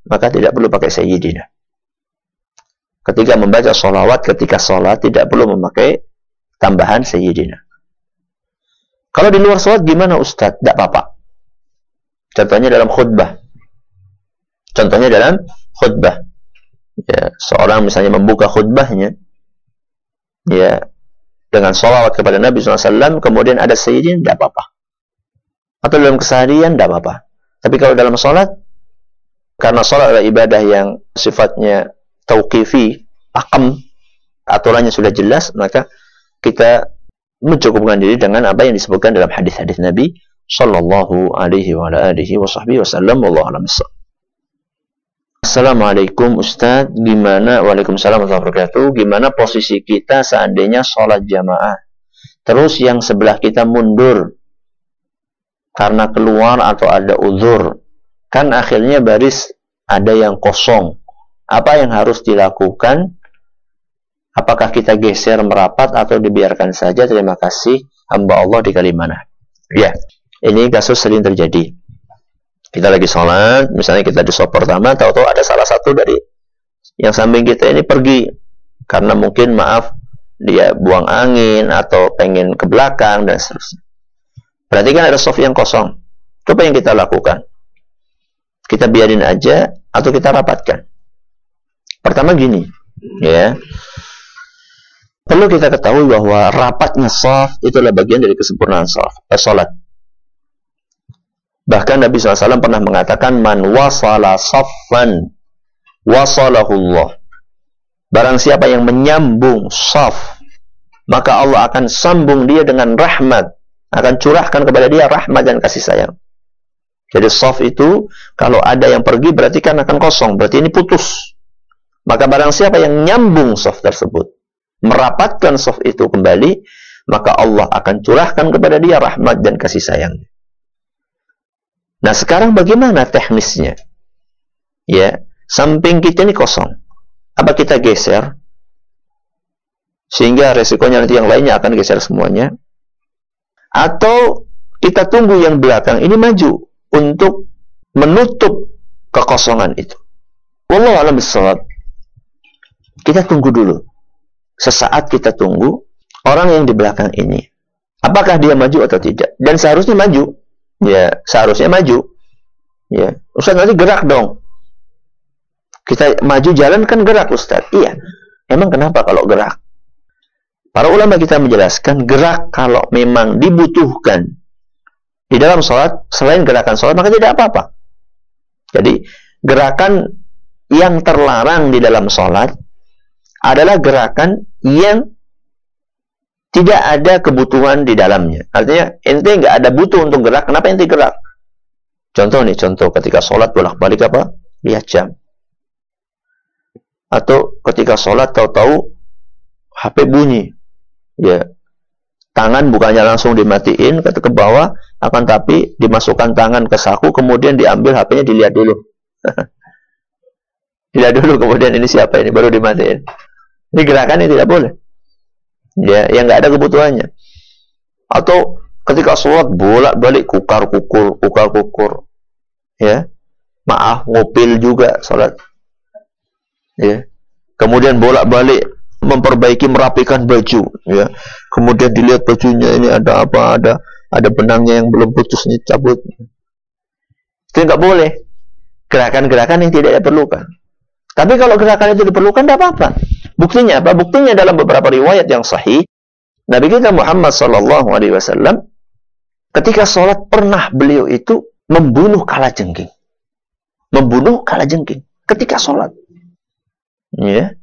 maka 0.05 0.29
tidak 0.29 0.53
perlu 0.53 0.69
pakai 0.69 0.89
sayyidina. 0.93 1.43
Ketika 3.05 3.37
membaca 3.37 3.69
sholawat 3.73 4.25
ketika 4.25 4.57
sholat 4.57 5.01
tidak 5.01 5.29
perlu 5.29 5.57
memakai 5.57 6.01
tambahan 6.57 7.05
sayyidina. 7.05 7.57
Kalau 9.13 9.29
di 9.29 9.39
luar 9.41 9.61
sholat 9.61 9.85
gimana 9.85 10.17
Ustadz? 10.17 10.61
Tidak 10.61 10.73
apa-apa. 10.73 11.14
Contohnya 12.35 12.67
dalam 12.67 12.91
khutbah. 12.91 13.39
Contohnya 14.75 15.07
dalam 15.07 15.39
khutbah. 15.79 16.19
Ya, 16.95 17.31
seorang 17.39 17.83
misalnya 17.83 18.11
membuka 18.15 18.47
khutbahnya 18.47 19.19
ya 20.47 20.79
dengan 21.49 21.73
sholawat 21.73 22.13
kepada 22.15 22.37
Nabi 22.37 22.61
SAW 22.61 23.19
kemudian 23.19 23.57
ada 23.57 23.73
sayyidin 23.73 24.21
tidak 24.21 24.39
apa-apa 24.39 24.63
atau 25.85 25.97
dalam 25.99 26.15
keseharian 26.15 26.75
tidak 26.75 26.87
apa-apa 26.91 27.13
tapi 27.61 27.75
kalau 27.81 27.97
dalam 27.97 28.15
sholat 28.15 28.47
karena 29.57 29.81
sholat 29.81 30.15
adalah 30.15 30.25
ibadah 30.25 30.61
yang 30.61 30.87
sifatnya 31.15 31.95
tauqifi 32.29 33.07
akam 33.33 33.79
aturannya 34.45 34.93
sudah 34.93 35.09
jelas 35.09 35.55
maka 35.57 35.89
kita 36.39 36.93
mencukupkan 37.41 37.97
diri 37.97 38.15
dengan 38.15 38.45
apa 38.45 38.67
yang 38.67 38.75
disebutkan 38.77 39.11
dalam 39.11 39.31
hadis-hadis 39.33 39.81
Nabi 39.81 40.13
sallallahu 40.45 41.33
alaihi 41.33 41.73
wa 41.73 41.89
ala 41.89 42.13
alihi 42.13 42.37
wa 42.37 42.45
sahbihi 42.45 42.81
wasallam 42.81 43.21
wallahu 43.21 43.49
alam 43.49 43.65
Assalamualaikum 45.45 46.41
Ustaz, 46.41 46.89
gimana 46.89 47.61
Waalaikumsalam 47.61 48.17
warahmatullahi 48.17 48.65
wabarakatuh. 48.65 48.85
Gimana 48.97 49.29
posisi 49.29 49.85
kita 49.85 50.25
seandainya 50.25 50.81
sholat 50.81 51.21
jamaah? 51.21 51.85
Terus 52.41 52.81
yang 52.81 52.97
sebelah 52.97 53.37
kita 53.37 53.61
mundur 53.61 54.41
karena 55.69 56.09
keluar 56.09 56.57
atau 56.65 56.89
ada 56.89 57.13
uzur. 57.21 57.77
Kan 58.25 58.57
akhirnya 58.57 59.05
baris 59.05 59.53
ada 59.85 60.17
yang 60.17 60.41
kosong. 60.41 60.97
Apa 61.45 61.77
yang 61.77 61.93
harus 61.93 62.25
dilakukan? 62.25 63.13
Apakah 64.33 64.73
kita 64.73 64.97
geser 64.97 65.45
merapat 65.45 65.93
atau 65.93 66.17
dibiarkan 66.17 66.73
saja? 66.73 67.05
Terima 67.05 67.37
kasih. 67.37 67.85
Hamba 68.09 68.41
Allah 68.41 68.65
di 68.65 68.73
Kalimantan. 68.73 69.29
Ya. 69.71 69.93
Ini 70.45 70.69
kasus 70.69 71.01
sering 71.01 71.25
terjadi. 71.25 71.73
Kita 72.69 72.91
lagi 72.93 73.09
sholat, 73.09 73.73
misalnya 73.73 74.05
kita 74.05 74.21
di 74.21 74.29
soft 74.29 74.53
pertama, 74.53 74.93
tahu-tahu 74.93 75.25
ada 75.25 75.41
salah 75.41 75.65
satu 75.65 75.95
dari 75.97 76.13
yang 77.01 77.15
samping 77.15 77.41
kita 77.41 77.71
ini 77.71 77.81
pergi 77.81 78.29
karena 78.85 79.17
mungkin 79.17 79.57
maaf 79.57 79.95
dia 80.37 80.75
buang 80.75 81.07
angin 81.09 81.71
atau 81.73 82.13
pengen 82.13 82.53
ke 82.53 82.69
belakang 82.69 83.25
dan 83.25 83.41
seterusnya. 83.41 83.81
Berarti 84.69 84.89
kan 84.93 85.03
ada 85.09 85.17
soft 85.17 85.39
yang 85.41 85.55
kosong. 85.55 85.97
Apa 86.45 86.61
yang 86.61 86.75
kita 86.77 86.93
lakukan? 86.93 87.41
Kita 88.69 88.85
biarin 88.85 89.25
aja 89.25 89.71
atau 89.89 90.09
kita 90.13 90.29
rapatkan. 90.29 90.85
Pertama 92.05 92.37
gini, 92.37 92.69
ya. 93.23 93.57
Perlu 95.25 95.49
kita 95.49 95.73
ketahui 95.73 96.05
bahwa 96.05 96.53
rapatnya 96.53 97.09
soft 97.09 97.57
itulah 97.65 97.89
bagian 97.89 98.21
dari 98.21 98.37
kesempurnaan 98.37 98.85
soft, 98.85 99.25
eh, 99.25 99.41
salat. 99.41 99.84
Bahkan 101.65 102.05
Nabi 102.05 102.21
SAW 102.21 102.61
pernah 102.61 102.77
mengatakan, 102.77 103.41
Man 103.41 103.65
wasala 103.73 104.37
saffan 104.37 105.33
wasalahullah. 106.05 107.17
Barang 108.13 108.37
siapa 108.37 108.69
yang 108.69 108.85
menyambung 108.85 109.73
saf, 109.73 110.37
maka 111.09 111.41
Allah 111.41 111.65
akan 111.67 111.89
sambung 111.89 112.45
dia 112.45 112.61
dengan 112.61 112.93
rahmat. 112.93 113.49
Akan 113.89 114.21
curahkan 114.21 114.61
kepada 114.61 114.87
dia 114.91 115.09
rahmat 115.09 115.41
dan 115.41 115.57
kasih 115.57 115.81
sayang. 115.81 116.13
Jadi 117.09 117.27
saf 117.31 117.63
itu, 117.65 118.09
kalau 118.37 118.59
ada 118.61 118.91
yang 118.91 119.01
pergi 119.01 119.33
berarti 119.33 119.63
kan 119.63 119.79
akan 119.81 119.97
kosong. 119.97 120.37
Berarti 120.37 120.61
ini 120.61 120.69
putus. 120.69 121.33
Maka 122.05 122.29
barang 122.29 122.53
siapa 122.53 122.77
yang 122.77 123.01
nyambung 123.07 123.57
saf 123.57 123.81
tersebut, 123.81 124.29
merapatkan 124.85 125.57
saf 125.57 125.81
itu 125.81 126.05
kembali, 126.05 126.61
maka 127.09 127.33
Allah 127.33 127.65
akan 127.71 128.05
curahkan 128.05 128.53
kepada 128.53 128.77
dia 128.77 129.01
rahmat 129.01 129.41
dan 129.41 129.57
kasih 129.57 129.81
sayang. 129.81 130.13
Nah, 132.05 132.13
sekarang 132.13 132.53
bagaimana 132.53 133.09
teknisnya? 133.09 133.73
Ya, 134.85 135.25
samping 135.49 136.05
kita 136.05 136.21
ini 136.21 136.37
kosong. 136.37 136.69
Apa 137.33 137.57
kita 137.57 137.81
geser? 137.81 138.37
Sehingga 140.05 140.53
resikonya 140.53 141.01
nanti 141.01 141.17
yang 141.17 141.25
lainnya 141.25 141.57
akan 141.57 141.73
geser 141.73 141.97
semuanya. 141.97 142.53
Atau 143.73 144.45
kita 144.77 145.09
tunggu 145.09 145.41
yang 145.41 145.57
belakang 145.57 146.05
ini 146.05 146.13
maju 146.13 146.69
untuk 146.93 147.49
menutup 147.97 148.69
kekosongan 149.09 149.73
itu. 149.73 149.97
Wallahu 150.69 151.01
a'lam 151.01 151.17
bishawab. 151.17 151.57
Kita 153.01 153.25
tunggu 153.25 153.49
dulu. 153.49 153.81
Sesaat 154.53 155.09
kita 155.09 155.33
tunggu 155.33 155.81
orang 156.21 156.53
yang 156.53 156.63
di 156.69 156.77
belakang 156.77 157.09
ini. 157.17 157.41
Apakah 158.05 158.37
dia 158.37 158.53
maju 158.53 158.85
atau 158.85 159.01
tidak? 159.01 159.33
Dan 159.41 159.57
seharusnya 159.57 159.97
maju 159.97 160.44
ya 160.83 161.21
seharusnya 161.23 161.71
maju. 161.71 162.03
Ya. 162.91 163.15
Ustaz 163.35 163.55
nanti 163.55 163.75
gerak 163.75 164.07
dong. 164.07 164.41
Kita 165.85 166.25
maju 166.25 166.49
jalan 166.55 166.83
kan 166.89 167.05
gerak 167.05 167.29
Ustaz 167.29 167.67
iya. 167.71 167.93
Emang 168.49 168.69
kenapa 168.69 169.05
kalau 169.05 169.25
gerak? 169.25 169.57
Para 170.75 170.91
ulama 170.91 171.15
kita 171.15 171.39
menjelaskan 171.39 172.03
gerak 172.03 172.51
kalau 172.51 172.83
memang 172.91 173.39
dibutuhkan 173.39 174.27
di 175.25 175.37
dalam 175.39 175.63
sholat 175.63 176.05
selain 176.11 176.43
gerakan 176.43 176.75
sholat 176.75 176.99
maka 176.99 177.09
tidak 177.09 177.31
apa-apa. 177.39 177.63
Jadi 178.75 178.99
gerakan 179.39 180.03
yang 180.67 180.99
terlarang 180.99 181.71
di 181.71 181.79
dalam 181.79 182.11
sholat 182.11 182.51
adalah 183.45 183.79
gerakan 183.79 184.43
yang 184.65 185.14
tidak 186.55 186.79
ada 186.79 187.19
kebutuhan 187.19 187.83
di 187.83 187.99
dalamnya. 187.99 188.47
Artinya 188.55 188.95
ente 189.03 189.27
nggak 189.27 189.53
ada 189.59 189.69
butuh 189.75 190.07
untuk 190.07 190.23
gerak, 190.23 190.47
kenapa 190.47 190.71
ente 190.71 190.87
gerak? 190.87 191.19
Contoh 192.15 192.47
nih, 192.47 192.55
contoh 192.55 192.95
ketika 192.95 193.19
sholat 193.19 193.51
bolak-balik 193.51 194.07
apa? 194.07 194.31
Lihat 194.63 194.87
jam. 194.87 195.11
Atau 197.11 197.59
ketika 197.59 197.99
sholat 197.99 198.31
tahu-tahu 198.31 198.87
HP 199.75 200.07
bunyi. 200.07 200.55
Ya, 201.19 201.43
tangan 202.31 202.71
bukannya 202.71 203.03
langsung 203.03 203.35
dimatiin 203.35 203.99
ke, 203.99 204.15
ke 204.15 204.31
bawah, 204.31 204.71
akan 205.03 205.23
tapi 205.27 205.75
dimasukkan 205.75 206.31
tangan 206.39 206.71
ke 206.71 206.79
saku, 206.79 207.11
kemudian 207.11 207.59
diambil 207.59 207.99
HP-nya 207.99 208.23
dilihat 208.23 208.55
dulu. 208.55 208.79
dilihat 210.95 211.19
dulu, 211.19 211.35
kemudian 211.35 211.75
ini 211.75 211.87
siapa 211.87 212.23
ini, 212.23 212.31
baru 212.31 212.47
dimatiin. 212.47 213.03
Ini 213.75 213.81
gerakan 213.83 214.23
ini 214.23 214.31
tidak 214.31 214.47
boleh 214.47 214.84
ya 215.75 216.07
yang 216.11 216.25
nggak 216.27 216.39
ada 216.43 216.49
kebutuhannya. 216.51 217.07
Atau 218.07 218.63
ketika 218.87 219.19
sholat 219.19 219.51
bolak-balik 219.51 220.23
kukar 220.25 220.71
kukur 220.71 221.19
kukar 221.19 221.51
kukur. 221.51 222.07
Ya 222.79 223.11
maaf 223.67 224.07
ngopil 224.07 224.59
juga 224.59 225.03
sholat. 225.03 225.35
Ya 226.79 227.07
kemudian 227.59 227.99
bolak-balik 227.99 228.63
memperbaiki 229.03 229.67
merapikan 229.67 230.23
baju. 230.23 230.63
Ya 230.87 231.11
kemudian 231.51 231.91
dilihat 231.91 232.23
bajunya 232.23 232.69
ini 232.79 232.87
ada 232.91 233.23
apa 233.23 233.59
ada 233.59 233.73
ada 234.11 234.29
benangnya 234.31 234.79
yang 234.79 234.87
belum 234.87 235.11
putus 235.11 235.43
nih 235.47 235.59
cabut. 235.67 235.99
Itu 237.51 237.63
nggak 237.63 237.79
boleh. 237.79 238.11
Gerakan-gerakan 238.85 239.65
yang 239.65 239.73
tidak 239.73 239.97
diperlukan. 239.99 240.45
Tapi 241.15 241.33
kalau 241.39 241.55
gerakan 241.57 241.95
itu 241.95 242.03
diperlukan 242.05 242.43
tidak 242.43 242.59
apa-apa 242.59 243.14
Buktinya 243.35 243.83
apa? 243.83 243.91
Buktinya 243.91 244.31
dalam 244.31 244.55
beberapa 244.55 244.87
riwayat 244.87 245.27
yang 245.27 245.43
sahih, 245.43 245.83
Nabi 246.47 246.71
kita 246.71 246.93
Muhammad 246.95 247.33
sallallahu 247.33 247.89
alaihi 247.91 248.13
wasallam 248.13 248.69
ketika 249.51 249.83
sholat 249.83 250.29
pernah 250.29 250.69
beliau 250.71 251.09
itu 251.09 251.43
membunuh 251.67 252.23
kala 252.23 252.53
jengking. 252.53 252.89
Membunuh 253.91 254.45
kala 254.45 254.63
jengking 254.69 255.03
ketika 255.25 255.57
sholat. 255.57 255.91
Ya. 257.17 257.57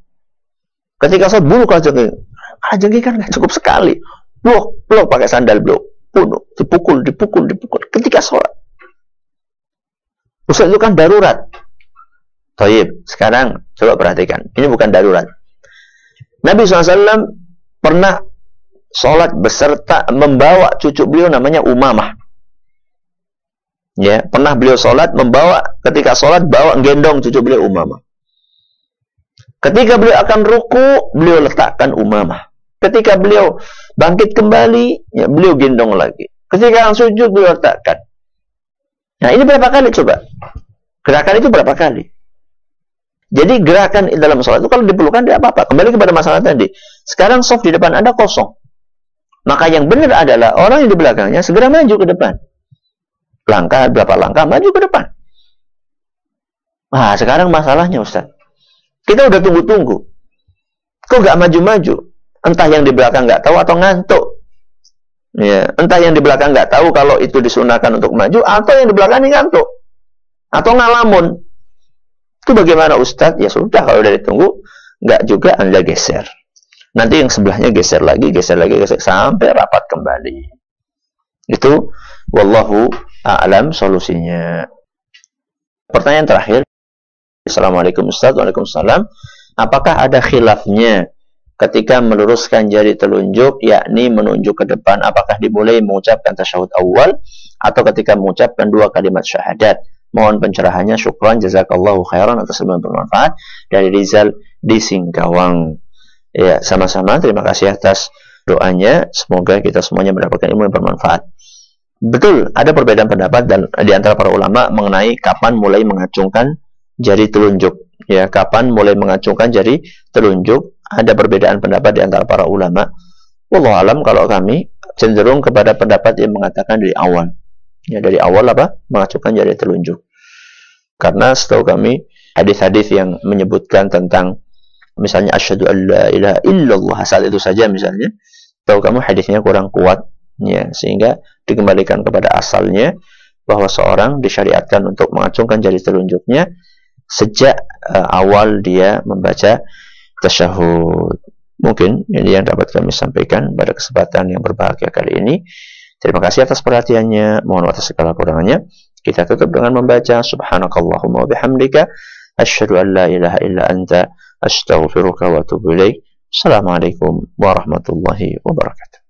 Ketika 0.99 1.31
sholat 1.31 1.45
bunuh 1.47 1.65
kala 1.65 1.81
jengking. 1.81 2.11
Kala 2.59 2.75
jengking 2.77 3.03
kan 3.03 3.13
cukup 3.31 3.51
sekali. 3.55 3.97
Blok, 4.43 4.83
blok 4.85 5.07
pakai 5.07 5.31
sandal 5.31 5.63
blok. 5.63 6.11
Bunuh, 6.13 6.45
dipukul, 6.53 7.01
dipukul, 7.01 7.49
dipukul 7.49 7.81
ketika 7.89 8.21
sholat. 8.21 8.53
Ustaz 10.45 10.69
itu 10.69 10.77
kan 10.77 10.93
darurat. 10.93 11.49
Taib. 12.53 13.07
Sekarang 13.07 13.65
coba 13.73 13.97
perhatikan. 13.97 14.45
Ini 14.53 14.69
bukan 14.69 14.93
darurat. 14.93 15.25
Nabi 16.43 16.67
SAW 16.67 17.23
pernah 17.79 18.19
sholat 18.91 19.31
beserta 19.39 20.05
membawa 20.11 20.75
cucu 20.75 21.07
beliau 21.07 21.31
namanya 21.31 21.63
Umamah. 21.63 22.19
Ya, 23.95 24.25
pernah 24.25 24.57
beliau 24.57 24.75
sholat 24.75 25.15
membawa 25.15 25.63
ketika 25.85 26.17
sholat 26.17 26.45
bawa 26.49 26.77
gendong 26.83 27.23
cucu 27.23 27.39
beliau 27.39 27.63
Umamah. 27.65 28.01
Ketika 29.63 29.95
beliau 29.95 30.19
akan 30.19 30.39
ruku, 30.43 30.87
beliau 31.15 31.39
letakkan 31.39 31.95
Umamah. 31.95 32.51
Ketika 32.83 33.15
beliau 33.15 33.55
bangkit 33.95 34.35
kembali, 34.35 35.07
ya, 35.15 35.31
beliau 35.31 35.55
gendong 35.55 35.95
lagi. 35.95 36.27
Ketika 36.51 36.91
sujud, 36.91 37.31
beliau 37.31 37.55
letakkan. 37.55 38.03
Nah, 39.23 39.31
ini 39.31 39.47
berapa 39.47 39.71
kali 39.71 39.87
coba? 39.95 40.19
Gerakan 40.99 41.39
itu 41.39 41.47
berapa 41.47 41.73
kali? 41.79 42.03
Jadi 43.33 43.65
gerakan 43.65 44.13
dalam 44.13 44.45
sholat 44.45 44.61
itu 44.61 44.69
kalau 44.69 44.85
diperlukan 44.85 45.25
tidak 45.25 45.41
apa-apa. 45.41 45.65
Kembali 45.73 45.89
kepada 45.89 46.13
masalah 46.13 46.39
tadi. 46.45 46.69
Sekarang 47.01 47.41
soft 47.41 47.65
di 47.65 47.73
depan 47.73 47.97
Anda 47.97 48.13
kosong. 48.13 48.53
Maka 49.49 49.73
yang 49.73 49.89
benar 49.89 50.13
adalah 50.23 50.53
orang 50.53 50.85
yang 50.85 50.91
di 50.93 50.97
belakangnya 51.01 51.41
segera 51.41 51.67
maju 51.67 51.95
ke 51.97 52.05
depan. 52.05 52.37
Langkah, 53.49 53.89
berapa 53.89 54.13
langkah, 54.15 54.45
maju 54.45 54.69
ke 54.69 54.79
depan. 54.85 55.03
Nah, 56.93 57.17
sekarang 57.17 57.49
masalahnya 57.49 58.05
Ustaz. 58.05 58.29
Kita 59.03 59.27
udah 59.27 59.41
tunggu-tunggu. 59.41 59.97
Kok 61.09 61.19
gak 61.25 61.35
maju-maju? 61.35 62.13
Entah 62.43 62.67
yang 62.69 62.83
di 62.85 62.91
belakang 62.91 63.23
nggak 63.23 63.43
tahu 63.43 63.55
atau 63.55 63.75
ngantuk. 63.79 64.23
Ya, 65.33 65.65
entah 65.79 65.97
yang 65.97 66.13
di 66.13 66.21
belakang 66.21 66.53
nggak 66.53 66.69
tahu 66.69 66.93
kalau 66.93 67.17
itu 67.17 67.41
disunahkan 67.41 67.97
untuk 67.97 68.13
maju 68.13 68.45
atau 68.45 68.73
yang 68.77 68.87
di 68.91 68.95
belakang 68.95 69.25
ini 69.25 69.33
ngantuk 69.33 69.65
atau 70.53 70.71
ngalamun. 70.77 71.39
Itu 72.43 72.51
bagaimana 72.51 72.99
Ustadz? 72.99 73.39
Ya 73.39 73.47
sudah 73.47 73.87
kalau 73.87 74.03
udah 74.03 74.13
ditunggu, 74.19 74.47
nggak 74.99 75.21
juga 75.23 75.55
Anda 75.55 75.79
geser. 75.79 76.27
Nanti 76.93 77.23
yang 77.23 77.31
sebelahnya 77.31 77.71
geser 77.71 78.03
lagi, 78.03 78.29
geser 78.29 78.59
lagi, 78.59 78.75
geser 78.77 78.99
sampai 78.99 79.55
rapat 79.55 79.83
kembali. 79.87 80.37
Itu 81.47 81.89
wallahu 82.29 82.91
a'lam 83.23 83.71
solusinya. 83.71 84.67
Pertanyaan 85.87 86.27
terakhir. 86.27 86.61
Assalamualaikum 87.47 88.11
Ustaz. 88.11 88.35
Waalaikumsalam. 88.35 89.07
Apakah 89.55 90.03
ada 90.03 90.19
khilafnya 90.19 91.13
ketika 91.55 92.01
meluruskan 92.03 92.67
jari 92.67 92.97
telunjuk 92.97 93.61
yakni 93.61 94.09
menunjuk 94.09 94.63
ke 94.63 94.65
depan 94.67 94.99
apakah 95.05 95.37
dimulai 95.37 95.79
mengucapkan 95.79 96.33
tasyahud 96.33 96.67
awal 96.75 97.13
atau 97.61 97.81
ketika 97.93 98.17
mengucapkan 98.17 98.67
dua 98.67 98.89
kalimat 98.89 99.21
syahadat 99.21 99.79
Mohon 100.13 100.39
pencerahannya. 100.39 100.95
Syukran. 100.95 101.41
Jazakallahu 101.41 102.05
khairan 102.07 102.37
atas 102.37 102.61
ilmu 102.61 102.79
bermanfaat. 102.79 103.35
Dari 103.67 103.89
Rizal 103.89 104.37
di 104.61 104.77
Singkawang. 104.77 105.81
Ya, 106.33 106.61
sama-sama. 106.61 107.17
Terima 107.19 107.41
kasih 107.41 107.73
atas 107.73 108.13
doanya. 108.45 109.09
Semoga 109.11 109.59
kita 109.59 109.81
semuanya 109.81 110.13
mendapatkan 110.15 110.47
ilmu 110.49 110.69
yang 110.69 110.73
bermanfaat. 110.73 111.27
Betul, 112.03 112.51
ada 112.51 112.75
perbedaan 112.75 113.07
pendapat 113.07 113.47
dan 113.47 113.71
di 113.79 113.95
antara 113.95 114.19
para 114.19 114.27
ulama 114.27 114.67
mengenai 114.67 115.15
kapan 115.15 115.55
mulai 115.55 115.87
mengacungkan 115.87 116.59
jari 116.99 117.31
telunjuk. 117.31 117.79
Ya, 118.11 118.27
kapan 118.27 118.75
mulai 118.75 118.99
mengacungkan 118.99 119.55
jari 119.55 119.79
telunjuk? 120.11 120.75
Ada 120.83 121.15
perbedaan 121.15 121.63
pendapat 121.63 121.95
di 121.95 122.01
antara 122.03 122.27
para 122.27 122.43
ulama. 122.43 122.91
Wallahu 123.47 123.75
alam 123.79 123.97
kalau 124.03 124.27
kami 124.27 124.67
cenderung 124.99 125.39
kepada 125.39 125.79
pendapat 125.79 126.19
yang 126.19 126.35
mengatakan 126.35 126.83
dari 126.83 126.91
awal. 126.91 127.31
Ya, 127.89 127.99
dari 127.99 128.15
awal 128.19 128.47
apa? 128.47 128.79
Mengacungkan 128.87 129.35
jari 129.35 129.59
telunjuk. 129.59 130.07
Karena 130.95 131.35
setahu 131.35 131.67
kami 131.67 131.99
hadis-hadis 132.37 132.95
yang 132.95 133.19
menyebutkan 133.27 133.91
tentang 133.91 134.39
misalnya 134.95 135.35
asyhadu 135.35 135.67
alla 135.67 136.07
ilaha 136.13 136.39
illallah 136.45 136.97
asal 137.01 137.25
itu 137.25 137.41
saja 137.41 137.67
misalnya, 137.67 138.13
tahu 138.63 138.79
kamu 138.79 139.03
hadisnya 139.03 139.43
kurang 139.43 139.73
kuat 139.73 140.05
ya 140.41 140.69
sehingga 140.71 141.19
dikembalikan 141.43 142.01
kepada 142.01 142.31
asalnya 142.33 142.95
bahwa 143.43 143.67
seorang 143.67 144.23
disyariatkan 144.23 144.81
untuk 144.87 145.11
mengacungkan 145.11 145.59
jari 145.59 145.77
telunjuknya 145.81 146.47
sejak 147.03 147.67
uh, 147.91 148.07
awal 148.15 148.63
dia 148.63 149.03
membaca 149.03 149.59
tasyahud. 150.23 151.19
Mungkin 151.63 152.07
ini 152.11 152.39
yang 152.39 152.47
dapat 152.47 152.71
kami 152.71 152.91
sampaikan 152.91 153.51
pada 153.55 153.75
kesempatan 153.75 154.31
yang 154.31 154.41
berbahagia 154.43 154.91
kali 154.91 155.19
ini. 155.19 155.35
Terima 156.03 156.19
kasih 156.19 156.43
atas 156.43 156.59
perhatiannya. 156.59 157.47
Mohon 157.47 157.71
atas 157.71 157.95
segala 157.95 158.11
kurangannya. 158.11 158.67
Kita 158.99 159.23
tutup 159.23 159.55
dengan 159.55 159.71
membaca 159.71 160.19
subhanakallahumma 160.19 161.23
bihamdika 161.31 161.87
asyhadu 162.35 162.75
an 162.75 162.87
la 162.91 163.05
ilaha 163.07 163.39
illa 163.39 163.63
anta 163.71 164.11
astaghfiruka 164.43 165.31
wa 165.31 165.47
atubu 165.47 165.71
ilaik. 165.71 166.03
Assalamualaikum 166.27 167.31
warahmatullahi 167.39 168.43
wabarakatuh. 168.43 169.02